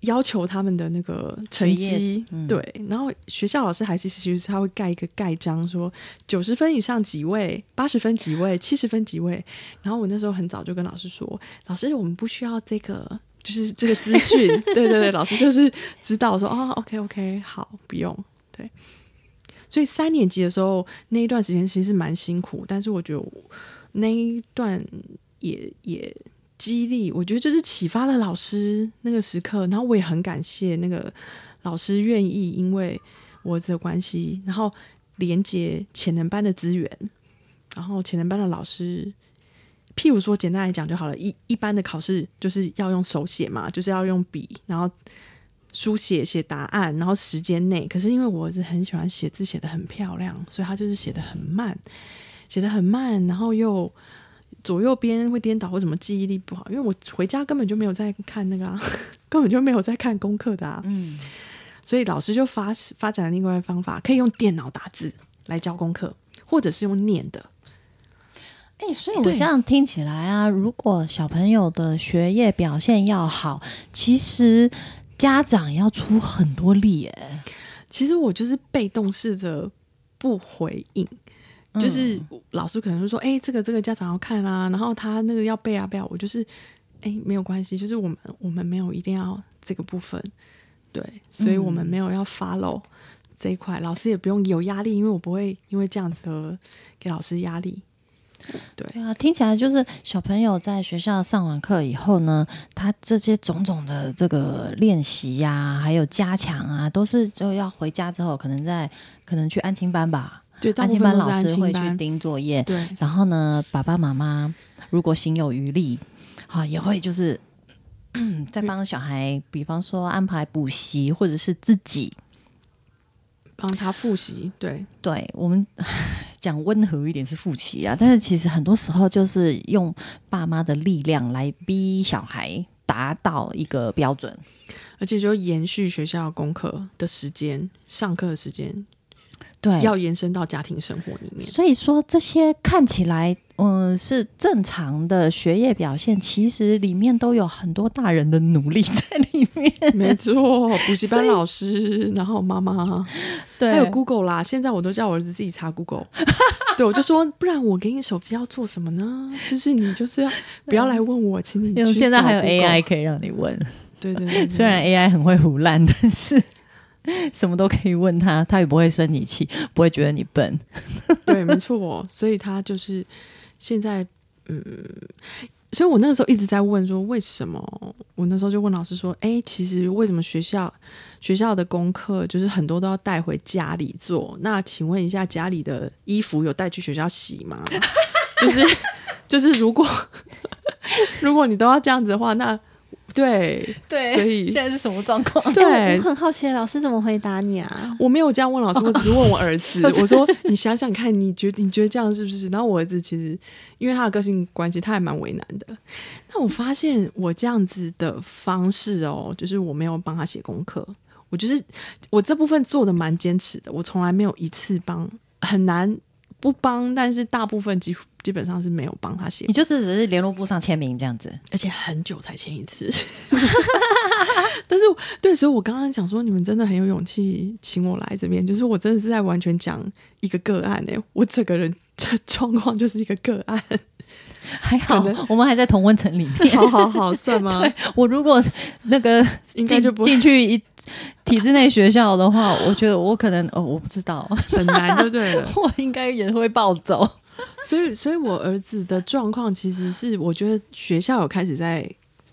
[0.00, 5.92] 要求他们的那个成绩，嗯对，然后学校老师还是其实他会盖一个盖章，说
[6.26, 9.44] 九十分以上几位，八十分几位，七十分几位，
[9.82, 13.20] 然后我那时候很早就跟老师说，老师我们不需要这个。
[13.40, 15.72] 就是这个资讯， 对对对，老师就是
[16.02, 18.14] 知道说哦，OK OK，好，不用
[18.54, 18.68] 对。
[19.70, 23.32] 所以三年级的时候那一段时间其实是蛮辛苦，但是我觉得我
[23.92, 24.84] 那一段
[25.38, 26.14] 也也
[26.58, 31.12] 激励，我觉得就是启发了老师那个时刻，然后我也很感谢那个
[31.62, 33.00] 老师愿意因为
[33.42, 34.72] 我儿子的关系，然后
[35.16, 36.90] 连接潜能班的资源，
[37.76, 39.12] 然后潜能班的老师。
[39.96, 41.16] 譬如说，简单来讲就好了。
[41.16, 44.88] 一一般的考试就是要用手写嘛，就是要用笔，然后
[45.72, 47.84] 书写写答案，然后时间内。
[47.88, 51.76] 可是因为我儿子很喜欢写字，写的很漂亮，所以他就是写的很慢，
[52.48, 53.92] 写的很慢，然后又
[54.62, 56.66] 左右边会颠倒或什么记忆力不好。
[56.70, 58.80] 因为我回家根本就没有在看那个啊，
[59.28, 60.82] 根本就没有在看功课的啊。
[60.84, 61.18] 嗯，
[61.84, 65.12] 所以老师就发发展了另外的方法，可以用电脑打字
[65.46, 67.44] 来教功课，或者是用念的。
[68.78, 73.60] 哎、所以我这样听起来啊，如果小朋友的学业表现要好，
[73.92, 74.70] 其实
[75.18, 77.42] 家长要出很多力耶。
[77.90, 79.68] 其实我就是被动式的
[80.16, 81.08] 不回应，
[81.74, 82.20] 就是
[82.52, 86.44] 老师可能会说：“哎、这个这个家长要看啊，然后他那个要背啊背啊。”我就是
[87.02, 90.20] 哎、没有关系，就是我们我们没有一定要这个部分，
[90.90, 92.82] 对，所以我们没有要 follow
[93.38, 96.58] 这一块，老师也不用有压力，因为我不会因为这样子而
[96.98, 97.80] 给老师压力。
[98.76, 108.90] 对啊，听起来就是小朋友在学校上完课以后呢，他这些种种的这个练习呀、还有加强啊，都是就要回家之后，可能在
[109.24, 114.54] 可能去安亲班吧，对，大安亲班老师会去，盯作业，对然后呢，爸爸妈妈
[114.90, 115.98] 如果心有余力，
[116.46, 117.40] 啊、也会就是。
[118.50, 122.10] 在帮小孩，比方说安排补习，或者是自己
[123.54, 125.64] 帮他复习，对对我们
[126.40, 129.94] 讲温和一点是复习啊，但是其实很多时候就是用
[130.30, 134.36] 爸妈的力量来逼小孩达到一个标准。
[134.98, 138.74] 而且就延续学校功课的时间、上课的时间，
[139.60, 141.40] 对，要延伸到家庭生活里面。
[141.40, 149.72] 所以说这些看起来嗯是正常的学业表现，其实里面都有很多大人的努力在里面。
[149.94, 153.04] 没错，补习班老师，然后妈妈，
[153.58, 154.42] 对还有 Google 啦。
[154.42, 156.06] 现在我都叫我儿子自己查 Google。
[156.78, 159.32] 对，我就说，不然我给你手机要做什么呢？
[159.50, 160.30] 就是你就是要
[160.66, 163.58] 不要来问我，请你现在还有 AI 可以让你问，
[163.98, 166.40] 对对对对虽然 AI 很会胡乱，但是
[167.32, 170.58] 什么都可以问他，他也不会生你气，不会觉得你笨。
[171.24, 173.04] 对，没错，所以他就是
[173.58, 174.06] 现在，
[174.46, 174.62] 嗯，
[175.72, 177.94] 所以我那个时候一直在问说，为什么？
[178.14, 180.72] 我那时候就问老师说，哎，其实为什么学校
[181.20, 184.36] 学校的功课就是很多都要带回家里做？
[184.40, 187.62] 那请问一下，家里的衣服有带去学校洗吗？
[188.40, 188.76] 就 是
[189.28, 189.86] 就是，如果
[191.20, 192.58] 如果你都要这样子的话，那
[193.18, 195.52] 对对所以 现在是什么状况？
[195.52, 197.96] 对我很好奇，老师怎么回答你啊？
[197.98, 199.80] 我没有这样问老师，我只是问我儿子。
[200.00, 203.36] 我说：“你想想看，你觉你觉得这样是不是？”然后我儿子其实
[203.78, 205.66] 因为他的个性关系，他还蛮为难的。
[206.32, 210.86] 那我发现我这样子的方式哦，就是我没有帮他写功课，
[211.30, 211.60] 我就是
[212.10, 215.10] 我这部分做的蛮坚持的，我从来没有一次帮，
[215.40, 215.96] 很难
[216.40, 221.32] 不帮，但是大部分基基本上是没有帮他写你就是只是联络簿上签名这样子。
[221.50, 222.88] 而且很久才签一次。
[224.68, 224.84] 但是
[225.20, 229.84] 对，所以我刚刚讲说，你们真的很有勇气请我来这边，就是我真的是在完全讲
[230.20, 233.62] 一个个案哎、我整个人的状况就是一个个案。
[234.60, 236.56] 还好我们还在同温层里面。
[236.56, 237.60] 好好好，算吗？
[237.62, 238.42] 对我如果
[238.84, 240.62] 那个进应该就不进去一
[241.28, 245.48] 体制内学校的话，我觉得我可能哦，我不知道，很难，就对了。
[245.56, 247.08] 我应该也会暴走。
[247.62, 251.88] 所以，所以我儿子的状况其实是，我觉得学校有开始在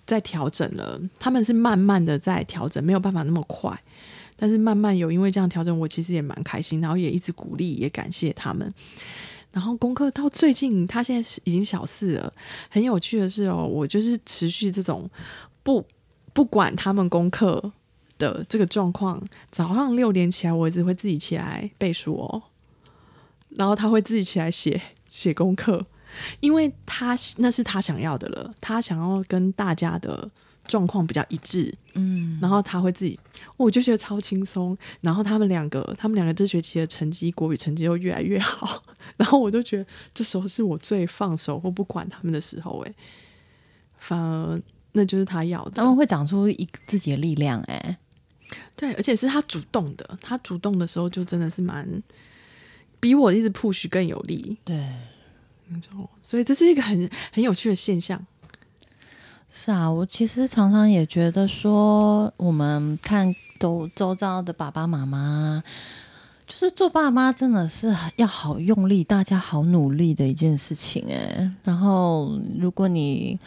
[0.05, 3.79] 在调整了，他们是慢慢的在调整，没有办法那么快，
[4.35, 8.73] 但是慢慢有因为这样调整，我其实也蛮开心，然后也一直鼓励，也感谢他们。
[9.51, 12.33] 然后功课到最近，他现在是已经小四了。
[12.69, 15.09] 很有趣的是哦，我就是持续这种
[15.63, 15.85] 不
[16.33, 17.71] 不管他们功课
[18.18, 22.43] 的这个状况，早上六点起来，我只会自己起来背书哦，
[23.49, 25.86] 然后他会自己起来写写功课，
[26.39, 30.30] 因为他那是他想要的了，他想要跟大家的。
[30.68, 33.20] 状况比较一致，嗯，然后他会自己，
[33.55, 34.76] 我就觉得超轻松。
[34.99, 38.82] 然后他们两个，他们两个这学期的成绩，国语成绩又越来越好。
[39.16, 42.91] 然后我就觉得这时候是我最放手或不管他们的时候，哎，
[43.99, 44.59] 反而
[44.93, 45.72] 那就是他要的。
[45.76, 47.99] 他们会长出一自己的力量，哎，
[48.75, 50.17] 对，而且是他主动的。
[50.21, 51.87] 他主动的时候，就真的是蛮
[52.99, 54.57] 比我一直 push 更有力。
[54.63, 54.75] 对，
[55.67, 56.09] 没错。
[56.21, 58.25] 所以这是一个很很有趣的现象。
[59.51, 65.63] 是啊，我其实常常也觉得说，我们看周周遭的爸爸妈妈，
[66.45, 71.49] 就是做爸妈真的是要好用力，大家好努力的一件事情哎。
[71.63, 73.39] 然后，如果你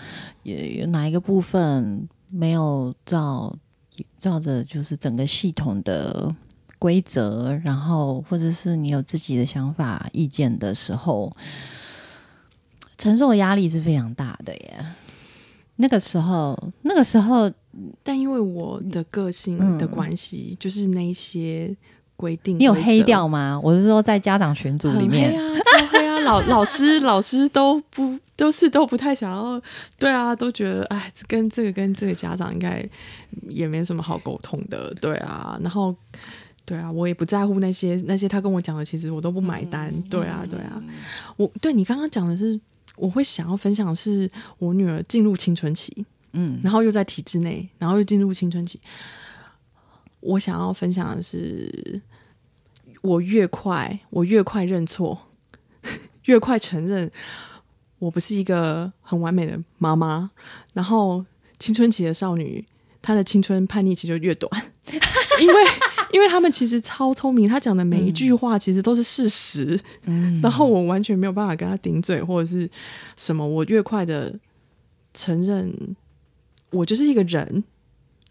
[0.45, 3.55] 也有哪一个部分没有照
[4.19, 6.35] 照着就是整个系统的
[6.79, 11.35] 规则，然后或者是你有自己的想法意见的时候，
[12.97, 14.87] 承受的压力是非常大的耶。
[15.77, 17.49] 那个时候，那个时候，
[18.03, 21.73] 但因为我的个性的关系，就是那些
[22.17, 23.61] 规定，你有黑掉吗？
[23.63, 25.43] 我是说，在家长群组里面，黑啊，
[25.93, 29.61] 黑啊，老 老师老师都不都是都不太想要，
[29.99, 32.83] 对啊，都觉得哎，跟这个跟这个家长应该
[33.51, 35.95] 也没什么好沟通的，对啊，然后
[36.65, 40.83] 对啊，我也不在乎那些那些他跟我讲的，其实我都不买单，对啊，对啊，
[41.37, 42.59] 我对你刚刚讲的是。
[42.97, 44.29] 我会想要分享的是
[44.59, 48.81] 我女儿进入青春期，嗯，然后又在体制内，然后又进入青春期。
[50.19, 52.03] 我想要分享的是，
[53.03, 55.17] 我越快，我越快认错，
[56.25, 57.09] 越快承认
[57.99, 60.31] 我不是一个很完美的妈妈。
[60.73, 61.25] 然后
[61.59, 62.65] 青春期的少女，
[63.03, 64.51] 她的青春叛逆期就越短，
[65.41, 65.55] 因为。
[66.11, 72.69] 因为他们其实超聪明，他讲的每一句话其实都是事实，嗯，然后我完全没有办法跟他顶嘴或者是
[73.15, 73.47] 什么。
[73.47, 74.35] 我越快的
[75.13, 75.71] 承认，
[76.71, 77.63] 我就是一个人，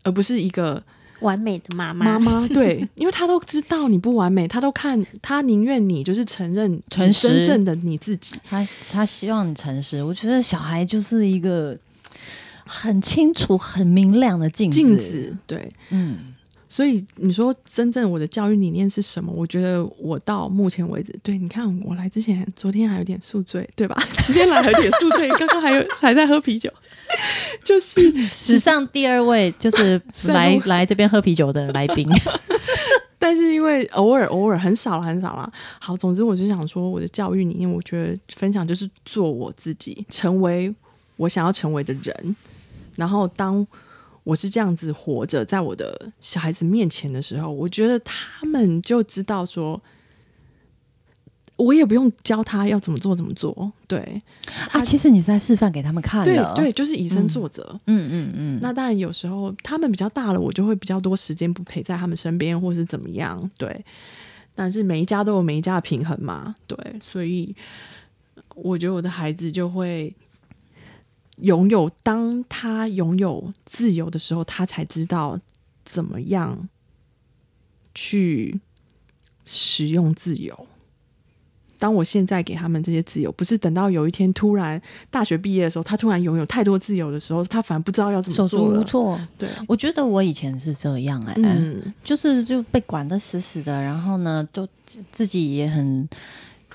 [0.01, 0.83] 而不是一个
[1.21, 2.05] 完美的妈妈。
[2.05, 8.35] 妈妈对， 因为他都知道你不完美，他都看他宁愿你就是承认诚实真正的你自己。
[8.49, 10.03] 他他希望你诚实。
[10.03, 11.77] 我觉得小孩就是一个
[12.65, 15.37] 很清楚、很明亮的镜子镜子。
[15.45, 16.19] 对，嗯。
[16.69, 19.31] 所以你说真正我的教育理念是什么？
[19.31, 23.95] 我觉得我到目前为止，对，你看我来之前，昨天还有点宿醉，对吧？
[24.25, 26.69] 今天来有点宿醉，刚刚还有还在喝啤酒，
[27.63, 32.05] 就是史上第二位就是来来这边喝啤酒的来宾。
[33.17, 35.51] 但是因为偶尔偶尔很少了很少了。
[35.79, 40.73] 好，总之我就想说，我的教育理念，我觉得分享就是做我自己，成为
[41.15, 42.35] 我想要成为的人，
[42.97, 43.65] 然后当。
[44.27, 49.81] 我是这样子活着，在我的小孩子面前的时候，我觉得他们就知道说，
[51.55, 53.71] 我也不用教他要怎么做怎么做。
[53.87, 54.21] 对，
[54.73, 57.63] 啊，其实你是在示范给他们看的，对，就是以身作则。
[57.85, 58.59] 嗯嗯嗯。
[58.61, 63.41] 那当然，有时候他们比较大了，我就会比较多时间不陪在他们身边，或是怎么样。
[63.57, 63.85] 对，
[64.53, 66.53] 但是每一家都有每一家的平衡嘛。
[66.67, 67.55] 对，所以
[68.55, 70.13] 我觉得我的孩子就会。
[71.41, 75.39] 拥有，当他拥有自由的时候，他才知道
[75.85, 76.67] 怎么样
[77.93, 78.59] 去
[79.45, 80.67] 使用自由。
[81.79, 84.81] 当我现在给他们这些自由，不是等到有一天突然
[85.11, 89.19] 大学毕业的时候，他突然拥有太多自由的时候，他反而不知道要怎么手足无措。
[89.37, 94.67] 对，我觉得我以前是这样哎，嗯，就是就被管的死死的，然后呢，都
[95.11, 96.09] 自己也很。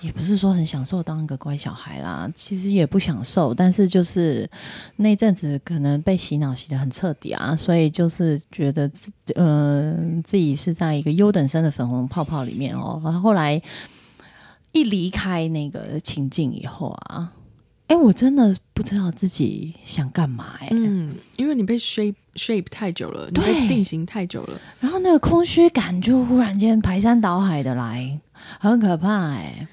[0.02, 4.48] 也不是说很享受当一个乖小孩啦，其实也不享受，但是就是
[4.96, 8.90] 那阵子可能被洗脑洗的很彻底啊，所以就是觉得，
[9.36, 13.00] 嗯，自己是在一个优等生的粉红泡泡里面哦。
[13.04, 13.62] 然后后来
[14.72, 17.32] 一离开那个情境以后啊，
[17.86, 20.68] 哎，我真的不知道自己想干嘛哎。
[20.72, 28.18] 嗯，因为你被 shape shape 太久了，你被定型太久了，然后那个空虚感就忽然间排山倒海的来，
[28.58, 29.68] 很可怕哎。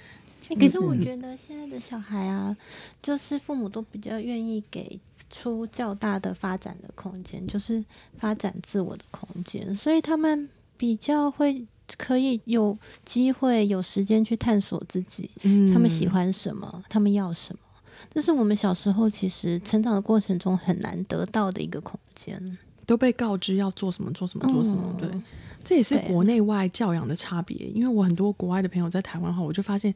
[0.55, 2.55] 可是我觉得现在的小孩啊，
[3.01, 7.83] 就是父母都比较愿意给出较大的发展的空间，就是
[8.17, 11.65] 发展自我的空间，所以他们比较会
[11.97, 15.29] 可以有机会有时间去探索自己，
[15.73, 17.59] 他们喜欢什么，他们要什么，
[18.11, 25.09] 这是我们小时候其实成长的过程中很难得到的一个空间，都被告知要做什么做什么做什么，对，
[25.63, 29.93] 这也是国内外教养的差别，因为我很多国外的朋友在台湾的话，我就发现。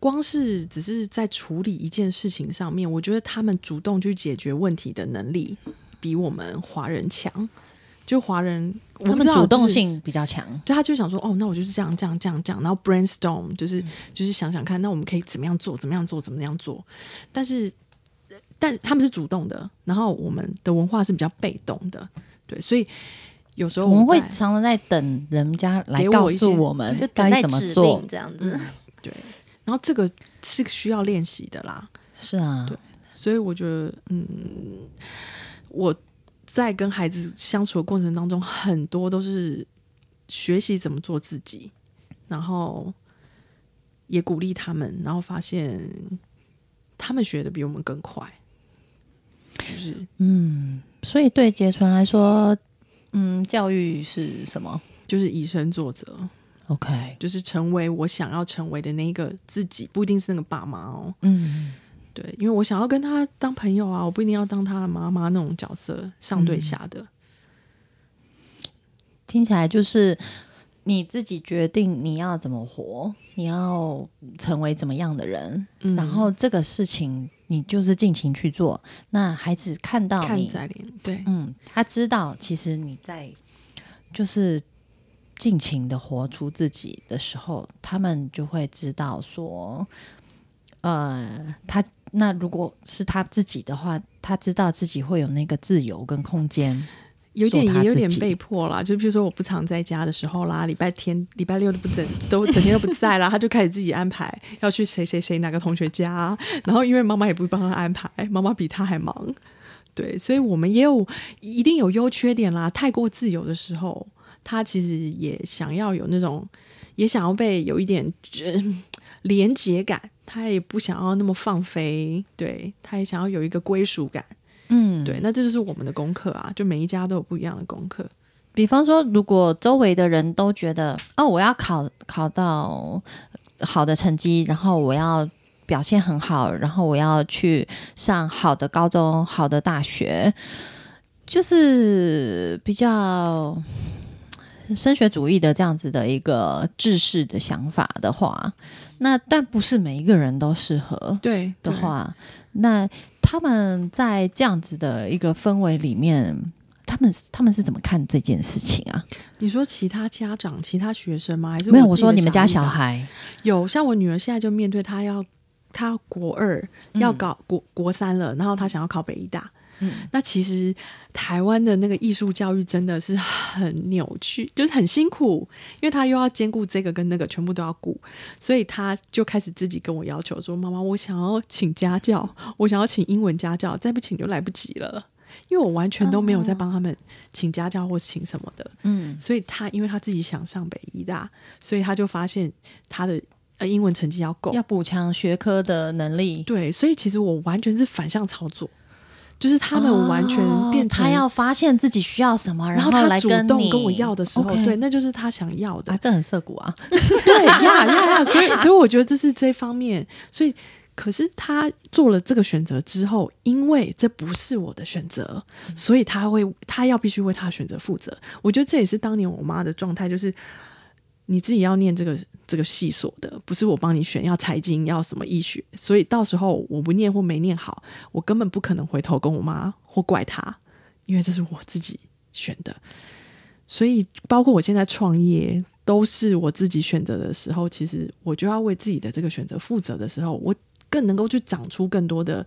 [0.00, 5.56] 光是只是在处理一件事情上面，我觉得他们主动去解决问题的能力
[5.98, 7.48] 比我们华人强。
[8.06, 13.82] 就华人，他们主动性比较强，对，他就想说，哦，那我就是这样这样这样这样，然后 brainstorm 就是
[14.14, 16.82] 就是想想看，那我们可以怎么样做，怎么样做，怎么样做。
[17.32, 17.70] 但是，
[18.56, 22.08] 但他们是主动的，然后我们的文化是比较被动的，
[22.46, 22.86] 对，所以
[23.58, 28.58] 有时候我们会常常在等人家来告诉我们，就该怎么做这样子。
[29.02, 29.12] 对，
[29.64, 30.08] 然后这个
[30.42, 31.88] 是需要练习的啦。
[32.20, 32.78] 是啊，对，
[33.12, 34.26] 所以我觉得，嗯，
[35.68, 35.94] 我。
[36.50, 39.64] 在跟孩子相处的过程当中，很多都是
[40.28, 41.70] 学习怎么做自己，
[42.26, 42.92] 然后
[44.06, 45.78] 也鼓励他们，然后发现
[46.96, 48.26] 他们学的比我们更快。
[49.58, 52.56] 就是嗯，所以对杰纯来说，
[53.12, 54.80] 嗯，教育是什么？
[55.06, 56.16] 就是以身作则。
[56.66, 61.14] OK，就是成为我想要成为的那个自己，不一定是那个爸妈哦。
[61.22, 61.72] 嗯。
[62.14, 67.06] 对，因为我想要跟他当朋友啊，我不一定要当他的妈妈那种角色，上对下的。
[69.24, 70.18] 听起来就是
[70.82, 78.80] 你自己决定你要怎么活，你要成为怎么样的人，然后这个事情你就是尽情去做。
[79.10, 80.50] 那孩子看到你，
[81.02, 83.30] 对，嗯，他知道其实你在
[84.12, 84.62] 就是
[85.36, 89.86] 尽情的活出自己的时候，他们就会知道说，
[90.80, 91.84] 呃，他。
[92.10, 96.88] 那如果是他自己的话，他知道自己会有那个自由跟空间，
[97.38, 98.82] 有点也有点被迫啦。
[98.82, 106.36] 就比如说我不常在家的时候啦，礼拜天、礼拜六都不整，都整天都不在啦，他就开始自己安排要去谁谁谁哪个同学家。
[106.64, 109.34] 然后因为妈妈也不帮他安排，妈妈比他还忙，
[109.94, 111.06] 对，所以我们也有
[111.40, 112.68] 一定有优缺点啦。
[112.70, 114.06] 太过自由的时候，
[114.42, 116.46] 他其实也想要有那种，
[116.96, 118.12] 也想要被有一点
[119.22, 120.00] 连结感。
[120.30, 124.22] 他也不想要那么放飞，对，他也想要有一个归属感，
[124.68, 128.04] 嗯，对，那这就是我们的功课啊，就每一家都有不一样的功课。
[128.54, 133.00] 比方说，如果周围的人都觉得，哦，我要考考到
[133.60, 135.28] 好的成绩，然后我要
[135.64, 140.34] 表现很好，然后我要去上好的高中、好的大学，
[141.26, 143.56] 就是比较
[144.74, 148.52] 升学主义的这样子的一个制式的想法的话。
[149.00, 152.12] 那但不是每一个人都适合，对的话，
[152.58, 152.88] 那
[153.20, 156.36] 他们在这样子的一个氛围里面，
[156.86, 159.04] 他们他们是怎么看这件事情啊？
[159.38, 161.52] 你说其他家长、其他学生吗？
[161.52, 161.86] 还是没有？
[161.86, 163.06] 我说你们家小孩
[163.42, 165.24] 有，像我女儿现在就面对她要，
[165.72, 169.50] 她国二要搞国国三了，然后她想要考北医大。
[169.80, 170.74] 嗯，那其实
[171.12, 175.48] 台湾的那个艺术教育真的是很扭曲，就是很辛苦，
[175.80, 177.98] 因为他又要兼顾这个跟那个，全部都要顾，
[178.38, 185.06] 所以他就开始自己跟我要求说：“妈妈，我想要请家教，我想要请英文家教，再不请就来不及了。”
[185.48, 186.94] 因为我完全都没有在帮他们
[187.32, 188.68] 请家教或请什么的。
[188.82, 192.50] 嗯，所以他因为他自己想上北医大，所以他就发现
[192.88, 193.20] 他的
[193.58, 196.42] 呃英文成绩要够，要补强学科的能力。
[196.44, 198.68] 对，所以其实我完全是反向操作。
[199.38, 200.38] 就是他们完全
[200.70, 210.54] 变成他要发现自己需要什么，然后他主动跟我要的时候，对，那就是他想要的啊，这很涩骨啊， 对呀呀呀，所以所以我觉得这是这方面，所以
[210.94, 215.42] 可是他做了这个选择之后，因为这不是我的选择，
[215.76, 218.16] 所以他会他要必须为他选择负责。
[218.42, 220.34] 我觉得这也是当年我妈的状态，就是。
[221.30, 230.58] 你自己要念这个这个系所的，不是我帮你选，要财经，要什么医学，所以到时候我不念或没念好，我根本不可能回头跟我妈或怪她，
[231.04, 232.00] 因为这是我自己
[232.32, 232.74] 选的。
[233.66, 240.54] 所以包括我现在创业，都是我自己选择的时候，其实我就要为自己的这个选择负责的时候，我
[240.88, 242.46] 更能够去长出更多的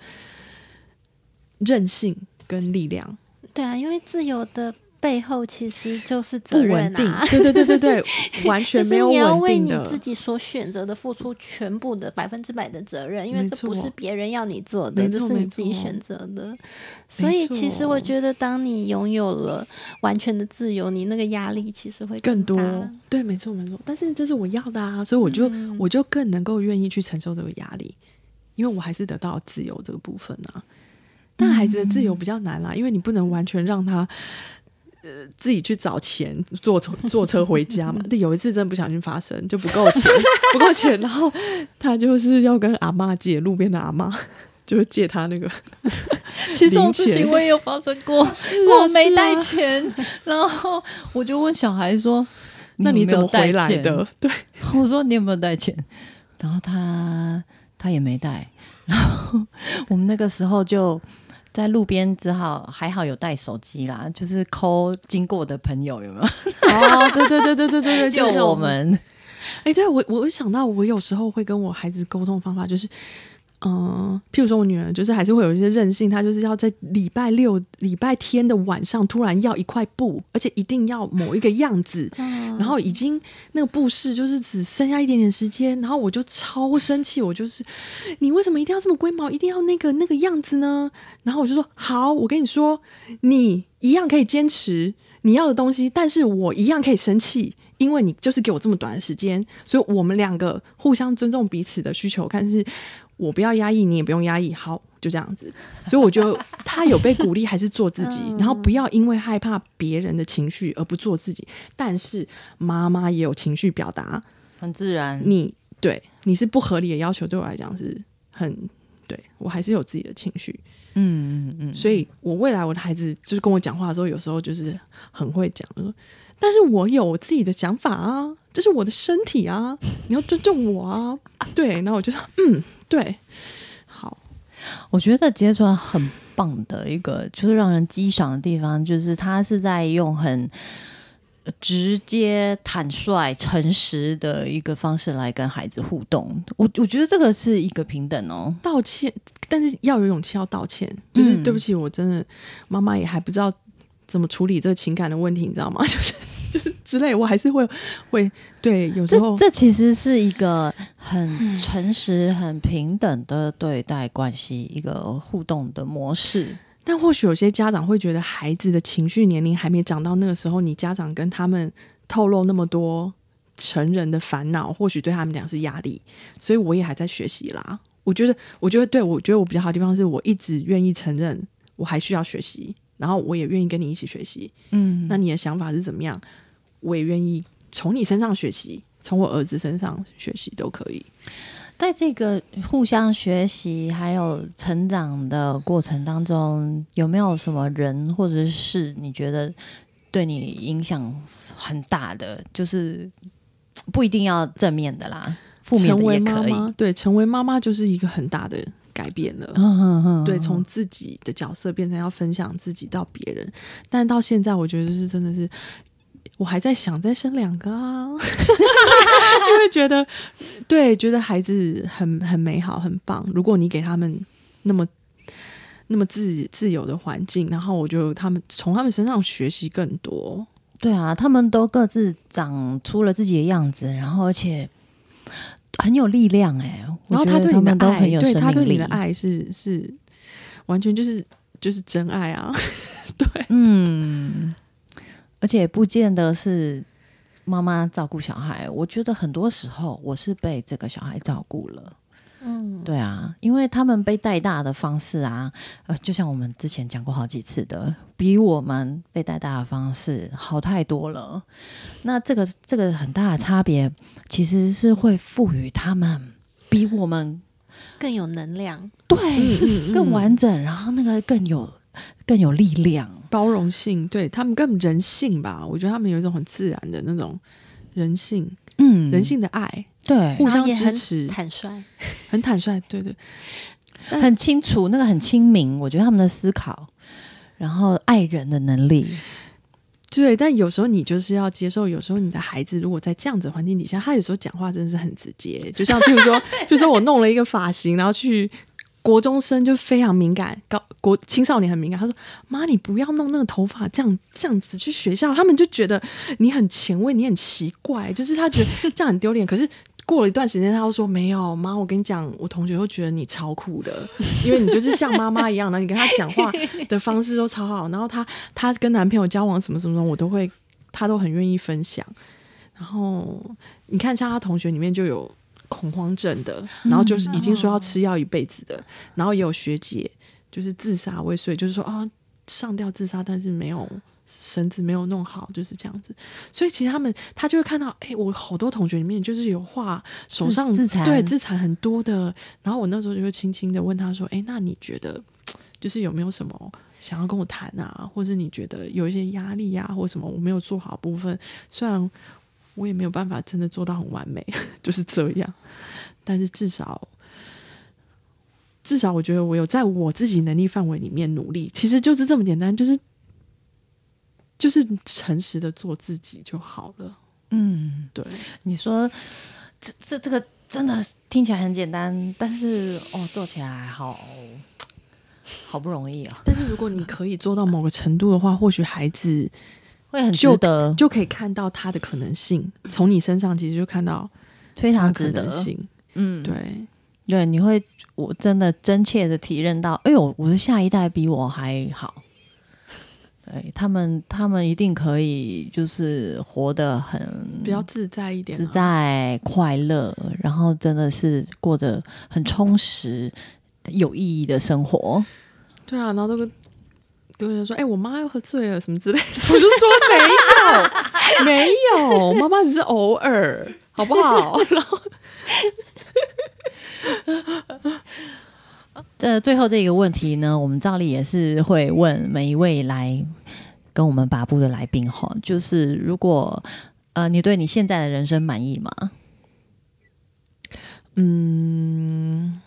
[1.60, 2.16] 韧性
[2.48, 3.16] 跟力量。
[3.54, 4.74] 对啊，因为自由的。
[5.02, 7.26] 背后其实就是责任啊！
[7.28, 8.04] 对对对对对，
[8.46, 16.56] 完全没有你要为你自己所选择的付出全部的百分之百的责任，因为这不是别人要你做的，这是你自己选择的。
[17.10, 19.68] 所以，其实我觉得，当你拥有了
[20.02, 22.56] 完全的自由，你那个压力其实会更多。
[23.10, 23.80] 对，没错没错。
[23.84, 27.96] 但是这是我要的啊，所以我就我就更能够愿意去承受这个压力，
[28.54, 30.64] 因为我还是得到自由这个部分啊。
[31.36, 34.08] 但孩子的自由比较难啦，因为你不能完全让他。
[35.04, 38.02] 呃，自己去找钱坐车 坐车回家嘛？
[38.10, 40.12] 但有一次真的不小心发生，就不够钱，
[40.54, 41.32] 不够钱，然后
[41.80, 44.14] 他就是要跟阿妈借路边的阿妈，
[44.66, 45.50] 就是借他那个。
[46.54, 49.84] 其实这种事情我也有发生过，我没带钱，
[50.24, 50.84] 然后
[51.14, 52.26] 我就问小孩说
[52.78, 54.30] ：“那你怎么回来的？”对，
[54.76, 55.76] 我说：“你有没有带钱？”
[56.40, 57.44] 然后他
[57.78, 58.48] 他也没带，
[58.86, 59.40] 然后
[59.90, 61.00] 我们那个时候就
[61.54, 66.26] 在路边，只好还好有带手机啦，就是抠经过的朋友有没有？
[66.72, 68.98] 哦，对对对对对对对，就 我们。
[69.64, 72.88] 哎，对我我想到，我有时候会跟我孩子沟通方法就是。
[73.64, 87.64] 嗯，譬如说，我女儿就是还是会有一些任性，她就是要在礼拜六、礼拜天的晚上突然要一块布，而且一定要某一个样子，然后已经那个布饰就是只剩下一点点时间，然后我就超生气，我就是
[88.18, 90.90] 你为什么一定要这么龟毛，一定要那个那个样子呢？
[91.22, 92.82] 然后我就说好，我跟你说，
[93.22, 94.92] 你一样可以坚持
[95.22, 102.66] 你要的东西，但是我一样可以生气，因为你就是给我这么短的时间，所以我们两个互相尊重彼此的需求，看是。
[103.22, 105.54] 我不要压抑，你也不用压抑，好，就这样子。
[105.86, 111.48] 所以我觉得他有被鼓励，还是做自己， 然后不要因为害怕别人的情绪而不做自己。
[111.76, 114.20] 但是妈妈也有情绪表达，
[114.60, 115.22] 很自然。
[115.24, 117.96] 你对你是不合理的要求，对我来讲是
[118.32, 118.58] 很
[119.06, 120.60] 对我还是有自己的情绪。
[120.96, 121.76] 嗯嗯嗯。
[121.76, 124.76] 所以我未来我的孩子就是跟我讲话的时候，有时候就是
[125.12, 125.70] 很会讲，
[126.40, 131.20] 但是我有我自己的想法啊，这是我的身体啊，你要尊重我啊。
[131.54, 132.64] 对，然后我就说，嗯。
[132.92, 133.16] 对，
[133.86, 134.18] 好，
[134.90, 140.50] 我觉得杰川很棒的一个，就是让人激赏的地方，就是他是在用很
[141.62, 146.44] 直接、坦率、诚实的一个方式来跟孩子互动。
[146.58, 149.12] 我我觉得这个是一个平等哦，道歉，
[149.48, 152.26] 但是要有勇气要道歉，就是对不起，我真的
[152.68, 153.50] 妈妈也还不知道
[154.06, 155.82] 怎么处理这个情感的问题，你知道吗？
[155.88, 156.14] 就是。
[156.52, 157.68] 就是之类，我还是会
[158.10, 158.30] 会
[158.62, 166.56] 对有时候，这其实是一个很诚实、很平等的对待关系一个互动的模式。
[166.84, 171.72] 但或许有些家长会觉得，孩子的情绪年龄还没长到那个时候，你家长跟他们
[172.08, 173.14] 透露那么多
[173.56, 176.02] 成人的烦恼，或许对他们讲是压力。
[176.40, 177.80] 所以我也还在学习啦。
[178.04, 181.40] 我觉得，我觉得，对我觉得我比较好的地方是我一直愿意承认
[181.76, 184.52] 我还需要学习，然后我也愿意跟你一起学习。
[184.70, 186.22] 嗯，那你的想法是怎么样？
[186.80, 191.04] 我也愿意从你身上学习，从我儿子身上学习都可以。
[191.78, 192.40] 在这个
[192.70, 199.52] 互相学习还有成长的过程当中，有没有什么人或者是事，你觉得
[200.12, 201.20] 对你影响
[201.56, 202.44] 很大的？
[202.54, 203.10] 就是
[203.92, 206.54] 不一定要正面的啦，负面的也可以。
[206.78, 208.64] 对，成为妈妈就是一个很大的
[209.02, 210.24] 改变了。
[210.26, 213.52] 对，从自己的角色变成要分享自己到别人，
[213.90, 215.50] 但到现在我觉得是真的是。
[216.38, 220.06] 我还在想再生两个啊， 因为觉得
[220.68, 223.24] 对，觉得孩子很很美好，很棒。
[223.34, 224.20] 如果你给他们
[224.64, 224.88] 那么
[225.88, 230.46] 那么自自由的环境，然后我就他们从他们身上学习更多。
[230.80, 234.68] 对啊，他们都各自长出了自己的样子，然后而且
[235.78, 236.86] 很有力量哎。
[237.08, 239.94] 然后他对你的爱，对他对你的爱是是
[240.68, 241.26] 完全就是
[241.60, 242.54] 就是真爱啊。
[243.18, 244.54] 对，嗯。
[245.40, 246.84] 而且不见得是
[247.46, 251.98] 妈妈照顾小孩，我觉得很多时候我是被这个小孩照顾了。
[252.44, 255.52] 嗯，对啊，因为他们被带大的方式啊，
[255.86, 261.44] 呃，就像我们之前讲过好几次的，比我们被带大的方式好太多了。
[262.02, 263.92] 那这个这个很大的差别，
[264.28, 266.34] 其实是会赋予他们
[266.70, 267.42] 比我们
[268.00, 271.72] 更有能量，对，更完整，然后那个更有
[272.26, 273.10] 更有力量。
[273.30, 275.66] 包容性，对他们更人性吧？
[275.66, 277.40] 我觉得他们有一种很自然的那种
[277.94, 281.70] 人性，嗯，人性的爱，对，互相支持，坦率，
[282.30, 283.16] 很坦率，对对，
[284.20, 285.80] 很清楚，那个很亲民。
[285.80, 286.88] 我觉得他们的思考，
[287.58, 289.08] 然后爱人的能力，
[290.10, 290.36] 对。
[290.36, 298.52] 但有时候你就是要接受，有时候你的孩子如果在这样子环境底下，他有时候讲话真的是很直接，就像譬如说， 就说我弄了一个发型，然后去。
[299.04, 302.00] 国中生就非常敏感，高国青少年很敏感。
[302.00, 302.14] 他说
[302.48, 306.00] ：“妈，你不要弄那个头发，这样这样子去学校，他们就觉得
[306.38, 309.44] 你很前卫，你很奇怪，就是他觉得这样很丢脸。
[309.44, 309.68] 可是
[310.12, 314.06] 过了一段时间，他又说没有，妈，我跟你讲，我同学会觉得你超酷的，
[314.46, 316.52] 因为你就是像妈妈一样的，你跟他讲话
[316.90, 317.88] 的方式都超好。
[317.88, 320.52] 然后他他跟男朋友交往什么什么，我都会，
[320.92, 322.06] 他都很愿意分享。
[322.76, 323.40] 然后
[323.86, 325.30] 你看，像他同学里面就有。”
[325.72, 328.84] 恐慌症的，然后就是已经说要吃药一辈子的，
[329.16, 330.12] 然后也有学姐
[330.52, 332.06] 就是自杀未遂，就是说啊
[332.48, 333.88] 上吊自杀，但是没有
[334.40, 336.14] 绳子没有弄好，就是这样子。
[336.52, 342.34] 所以其实他们他就会看到，哎，我好多同学里面就是有画手上自残，对自残很多的。
[342.64, 345.22] 然后我那时候就会轻轻的问他说，哎，那你觉得
[345.80, 351.38] 就是有没有什么想要跟我谈啊，或者你觉得有一些压力呀，或什么我没有做好部分，
[351.70, 352.10] 虽然。
[352.76, 354.44] 我也没有办法真的做到很完美，
[354.82, 355.54] 就是这样。
[356.24, 357.06] 但是至少
[358.82, 362.98] 至少我觉得我有在我自己能力范围里面努力，其实就是这么简单，就是
[364.62, 367.18] 就是诚实的做自己就好了。
[367.50, 368.24] 嗯，对，
[368.62, 369.10] 你说
[369.82, 374.20] 这这这个真的听起来很简单，但是哦，做起来好
[375.66, 376.42] 好不容易啊。
[376.46, 379.50] 但是如果你可以做到某个程度的话，或许孩子
[380.12, 384.30] 会很值就得，就可以看到他的可能性，从你身上其实就看到
[384.76, 385.50] 非常值得。
[385.50, 385.76] 性。
[386.14, 386.86] 嗯，对，
[387.26, 387.84] 对，你会
[388.14, 392.14] 我真的真切的体认到，哎呦，我的下一代比我还好。
[393.52, 397.20] 对他们，他们一定可以，就是活得很
[397.64, 398.72] 比较自在一点、自啊。
[398.74, 403.30] 在、快乐，然后真的是过得很充实、
[403.90, 405.24] 有意义的生活。
[405.86, 406.50] 对啊，然后都跟
[407.38, 409.90] 都跟人说：“哎、我妈又喝醉了，什么之类的。”我就说
[411.44, 414.98] ：“没有， 没有，妈妈只是偶尔，好不好？” 然后
[419.18, 423.26] 这最后这个问题呢，我们照例也是会问每一位来
[423.94, 426.64] 跟我们把布的来宾哈，就是如果
[427.14, 428.92] 呃你对你现在的人生满意吗？
[431.16, 432.62] 嗯，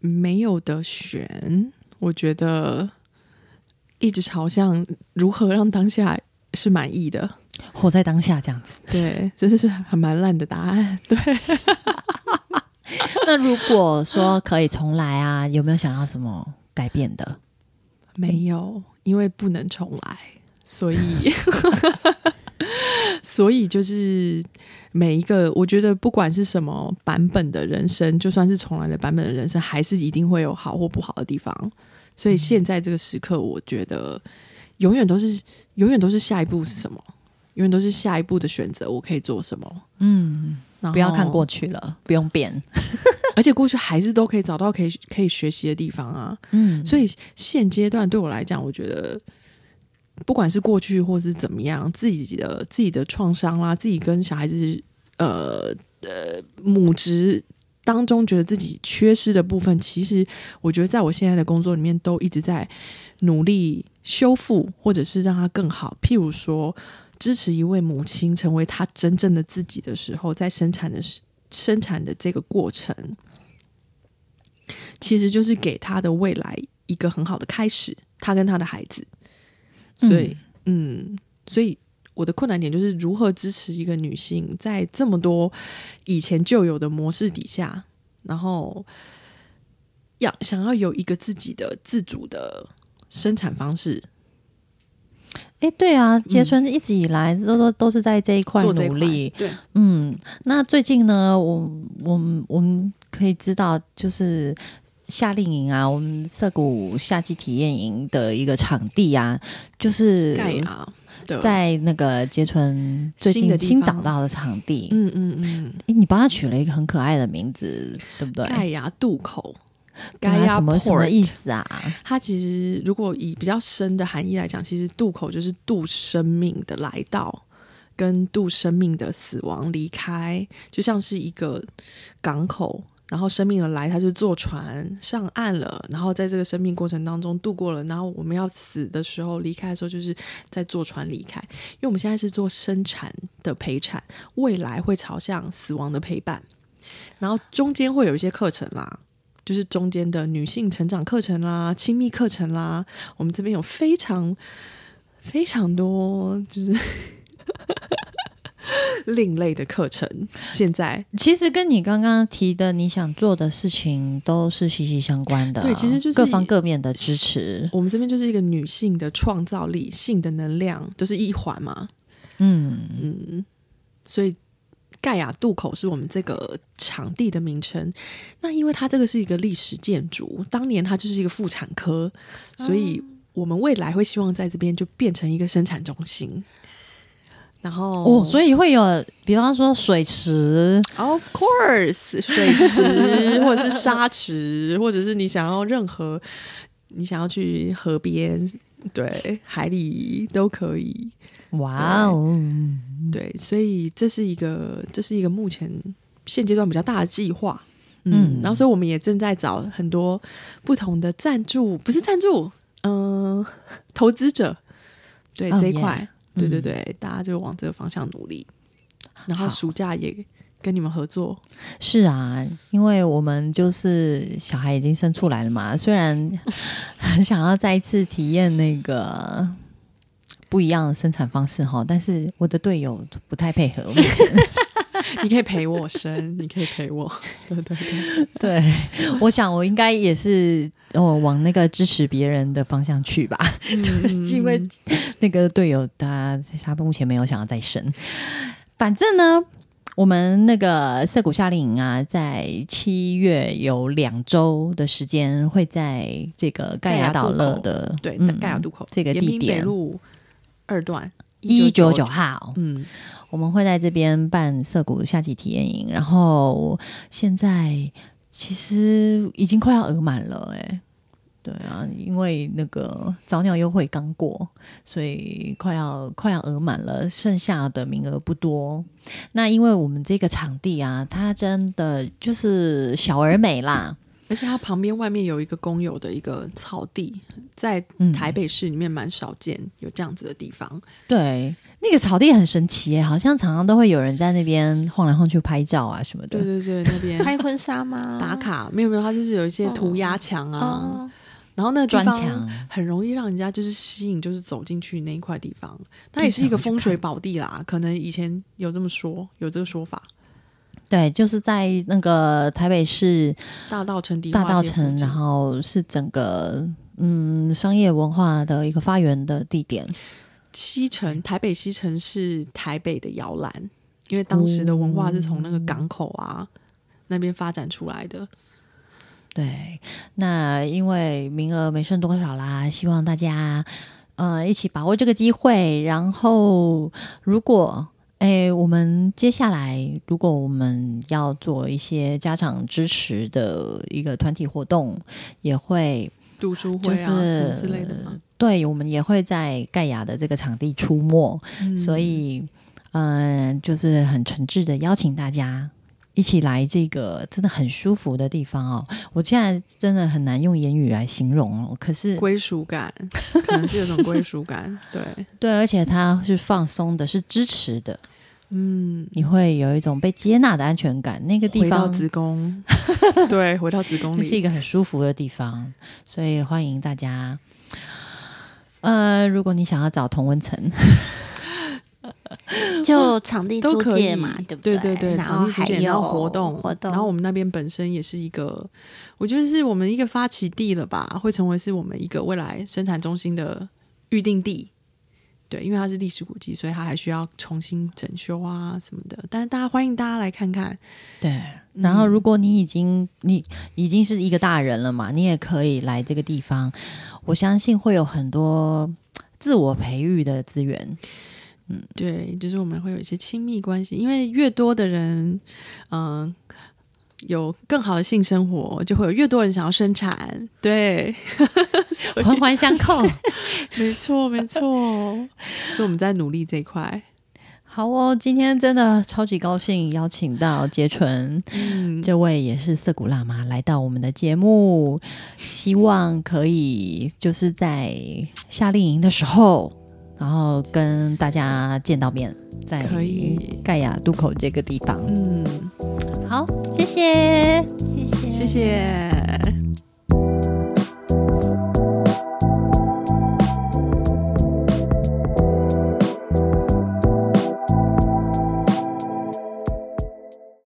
[0.00, 2.88] 没有的选，我觉得
[3.98, 6.18] 一直朝向如何让当下
[6.54, 7.28] 是满意的。
[7.72, 8.78] 活在当下这样子。
[8.90, 10.98] 对，这是很蛮烂的答案。
[11.08, 11.16] 对，
[13.26, 17.38] 那如果说可以重来啊，有没有想要什么改变的？
[18.16, 20.18] 没有，因为不能重来，
[20.64, 21.32] 所以
[23.22, 24.44] 所以就是
[24.92, 31.52] 每一个，我觉得不管是什么版本的人生，就算是重来的版本的人生，还是一定会有好或不好的地方。
[32.14, 34.20] 所以现在这个时刻，我觉得
[34.76, 35.42] 永远都是
[35.74, 37.02] 永远都是下一步是什么，
[37.54, 39.82] 永远都是下一步的选择，我可以做什么。
[39.98, 40.56] 嗯，
[40.92, 42.62] 不要看过去了，不用变。
[43.36, 46.36] 而且过去还是都可以找到可以可以学习的地方啊。
[46.52, 49.20] 嗯，所以现阶段对我来讲，我觉得
[50.24, 54.82] 不管是过去或是怎么样，自己的自己的创伤啦，自己跟小孩子
[55.16, 57.42] 呃呃母职
[57.82, 60.24] 当中觉得自己缺失的部分，其实
[60.60, 62.68] 我觉得在我现在的工作里面都一直在
[63.20, 65.96] 努力修复，或者是让它更好。
[66.00, 66.74] 譬如说，
[67.18, 72.94] 支持一位母亲成为她真正的自己的时候，在生产的时生产的这个过程，
[75.00, 79.06] 其实就是给她的未来一个很好的开始，她跟她的孩子。
[79.96, 80.36] 所以，
[80.66, 81.78] 嗯所以
[82.14, 85.52] 我的困难点就是如何支持一个女性在这么多
[86.04, 87.84] 以前就有的模式底下，
[88.22, 88.84] 然后
[90.18, 92.68] 要想要有一个自己的自主的
[93.08, 94.02] 生产方式，
[95.60, 99.32] 哎，对啊，杰春一直以来都都都是在这一块努力。
[99.38, 101.70] 对，嗯，那最近呢，我
[102.04, 104.54] 我们我们可以知道，就是
[105.08, 109.40] 夏令营啊，我们涩谷夏季体验营的一个场地啊，
[109.78, 110.86] 就是盖啊，
[111.40, 114.88] 在那个杰春最近新找到的场地。
[114.90, 118.46] 嗯嗯嗯，诶你帮他取了一个很可爱的名字，对不对？
[118.48, 119.54] 盖牙渡口。
[120.20, 121.64] 对啊盖亚什么什么意思啊？
[122.02, 127.44] 它其实如果以比较深的含义来讲，其实渡口就是渡生命的来到，
[127.96, 131.62] 跟渡生命的死亡离开，就像是一个
[132.20, 132.82] 港口。
[133.10, 140.16] 然后生命的来，他就坐船上岸了，然后在这个生命过程当中度过了，然后我们要死的时候离开的时候，就是
[140.48, 141.38] 在坐船离开。
[141.74, 144.02] 因为我们现在是做生产的陪产，
[144.36, 146.42] 未来会朝向死亡的陪伴，
[147.18, 148.98] 然后中间会有一些课程啦，
[149.44, 152.84] 就是中间的女性成长课程啦、亲密课程啦，
[153.16, 154.34] 我们这边有非常
[155.20, 156.74] 非常多就是
[159.06, 160.08] 另类的课程。
[160.50, 165.60] 现在其实跟你刚刚提的你想做的事情都是息息相关的。
[165.60, 167.68] 对其实就是各方各面的支持。
[167.72, 171.88] 我们这边就是一个女性的创造力、性的能量，都是一环嘛。
[172.38, 173.44] 嗯，嗯，
[174.06, 174.34] 所以
[175.04, 177.92] 盖亚渡口是我们这个场地的名称。
[178.40, 182.10] 那因为它这个是一个历史建筑，当年它就是一个妇产科，
[182.56, 183.02] 所以
[183.34, 186.42] 我们未来会希望在这边就变成一个生产中心。
[187.60, 196.20] 然后哦，所以会有，比方说水池，Of course，水池或者是沙池，或者是你想要任何
[196.88, 198.50] 你想要去河边、
[198.94, 201.10] 对海里都可以。
[201.58, 202.40] 哇哦，
[203.12, 205.70] 对，所以这是一个这是一个目前
[206.26, 207.62] 现阶段比较大的计划。
[208.06, 210.20] 嗯嗯，然后所以我们也正在找很多
[210.62, 212.52] 不同的赞助，不是赞助，
[212.82, 213.44] 嗯、
[213.94, 214.56] 投资者。
[215.34, 218.46] 对、哦这一 yeah 块，对对嗯对，大家就往这个方向努力。
[219.26, 220.14] 然后暑假也
[220.60, 221.36] 跟你们合作？
[221.80, 226.38] 是啊，因为我们就是小孩已经生出来了嘛，虽然
[226.98, 229.48] 很想要再一次体验那个
[230.54, 233.82] 不一样的生产方式哈，但是我的队友不太配合。
[235.20, 237.10] 你可以陪我生，你可以陪我。
[237.48, 237.76] 对对
[238.38, 238.74] 对，对，
[239.20, 243.36] 我想我应该也是哦，往那个支持别人的方向去吧。
[244.32, 244.62] 因为
[245.18, 247.82] 那个队友他他目前没有想要再生。
[248.78, 249.36] 反正呢，
[249.96, 259.98] 我们那个涩谷夏令营啊，在七月有两周的时间会在这个盖亚岛乐的对盖亚渡口这个地点路
[260.66, 261.10] 二段
[261.40, 262.84] 一九九号，嗯。
[263.30, 266.78] 我们会在这边办涩谷夏季体验营，然后
[267.10, 267.90] 现在
[268.30, 270.80] 其实已经快要额满了，哎，
[271.42, 274.48] 对啊，因为那个早鸟优惠刚过，
[274.84, 278.84] 所以快要快要额满了，剩下的名额不多。
[279.32, 283.96] 那因为我们这个场地啊，它真的就是小而美啦。
[284.34, 287.14] 而且它旁边外面有一个公有的一个草地，
[287.54, 287.80] 在
[288.12, 290.68] 台北市里面蛮少见有这样子的地方。
[291.06, 296.42] 对，那个草地很神奇耶，好像常常都会有人在那边晃来晃去拍照啊什么的。
[296.42, 298.18] 对对对，那边拍婚纱吗？
[298.20, 301.08] 打卡没有没有，它就是有一些涂鸦墙啊，
[301.54, 305.78] 然后那个砖墙很容易让人家就是吸引，就是走进去那一块地方。
[306.10, 310.02] 它也是一个风水宝地啦，可能以前有这么说，有这个说法。
[310.86, 313.34] 对，就是在那个台北市
[313.68, 316.64] 大道城，大道城，然后是整个
[316.98, 319.84] 嗯商业文化的一个发源的地点。
[320.52, 323.50] 西城，台北西城是台北的摇篮，
[324.08, 326.46] 因为当时的文化是从那个港口啊
[327.08, 328.28] 那边发展出来的。
[329.32, 329.80] 对，
[330.16, 333.64] 那因为名额没剩多少啦，希望大家
[334.14, 337.88] 呃一起把握这个机会，然后如果。
[338.24, 344.98] 哎，我们接下来如果我们要做一些家长支持的一个团体活动，
[345.42, 346.10] 也会
[346.40, 348.18] 读书会啊什么之类的吗？
[348.38, 351.38] 对，我们也会在盖亚的这个场地出没，
[351.76, 352.42] 所以
[352.92, 355.68] 嗯，就是很诚挚的邀请大家
[356.14, 358.86] 一起来这个真的很舒服的地方哦。
[359.12, 362.90] 我现在真的很难用言语来形容哦，可是归属感
[363.46, 365.02] 可能是有种归属感， 对
[365.38, 368.00] 对，而且它是放松的，是支持的。
[368.50, 371.24] 嗯，你会有一种被接纳的安全感。
[371.26, 372.62] 那个地方，子宫，
[373.28, 375.72] 对，回到子宫里是一个很舒服的地方，
[376.04, 377.38] 所以欢迎大家。
[378.82, 380.70] 呃，如果你想要找同温层，
[382.84, 384.76] 就场地租借嘛，对不对？
[384.76, 388.68] 对对对，场地租借，然后活动活动，然后我们那边本身也是一个，
[389.18, 393.68] 我觉得是我们一个发起地了吧，会成为是我们一个未来生产中心的
[394.10, 394.68] 预定地。
[395.54, 399.24] 对，因为它是历史古迹，所以它还需要重新整修啊什么的。
[399.30, 400.76] 但是大家欢迎大家来看看。
[401.20, 401.40] 对，
[401.74, 403.44] 然后如果你已经你
[403.76, 406.72] 已经是一个大人了嘛，你也可以来这个地方。
[407.24, 408.92] 我相信会有很多
[409.38, 410.98] 自我培育的资源。
[411.68, 415.40] 嗯，对，就是我们会有一些亲密关系，因为越多的人，
[415.90, 416.34] 嗯。
[417.28, 421.14] 有更好的性生活，就会有越多人想要生产，对，
[422.24, 423.02] 环环相扣，
[423.78, 427.02] 没错没错，所以我们在努力这一块。
[427.66, 431.42] 好哦，今天真的超级高兴，邀请到杰纯，
[432.04, 435.00] 这位也是色谷辣妈来到我们的节目，
[435.36, 437.92] 希望可以就是在
[438.48, 439.72] 夏令营的时候，
[440.24, 442.34] 然后跟大家见到面，
[442.66, 442.88] 在
[443.62, 445.44] 盖亚渡口这个地方，嗯。
[446.26, 447.62] 好，谢谢，
[447.94, 449.10] 谢谢，谢谢。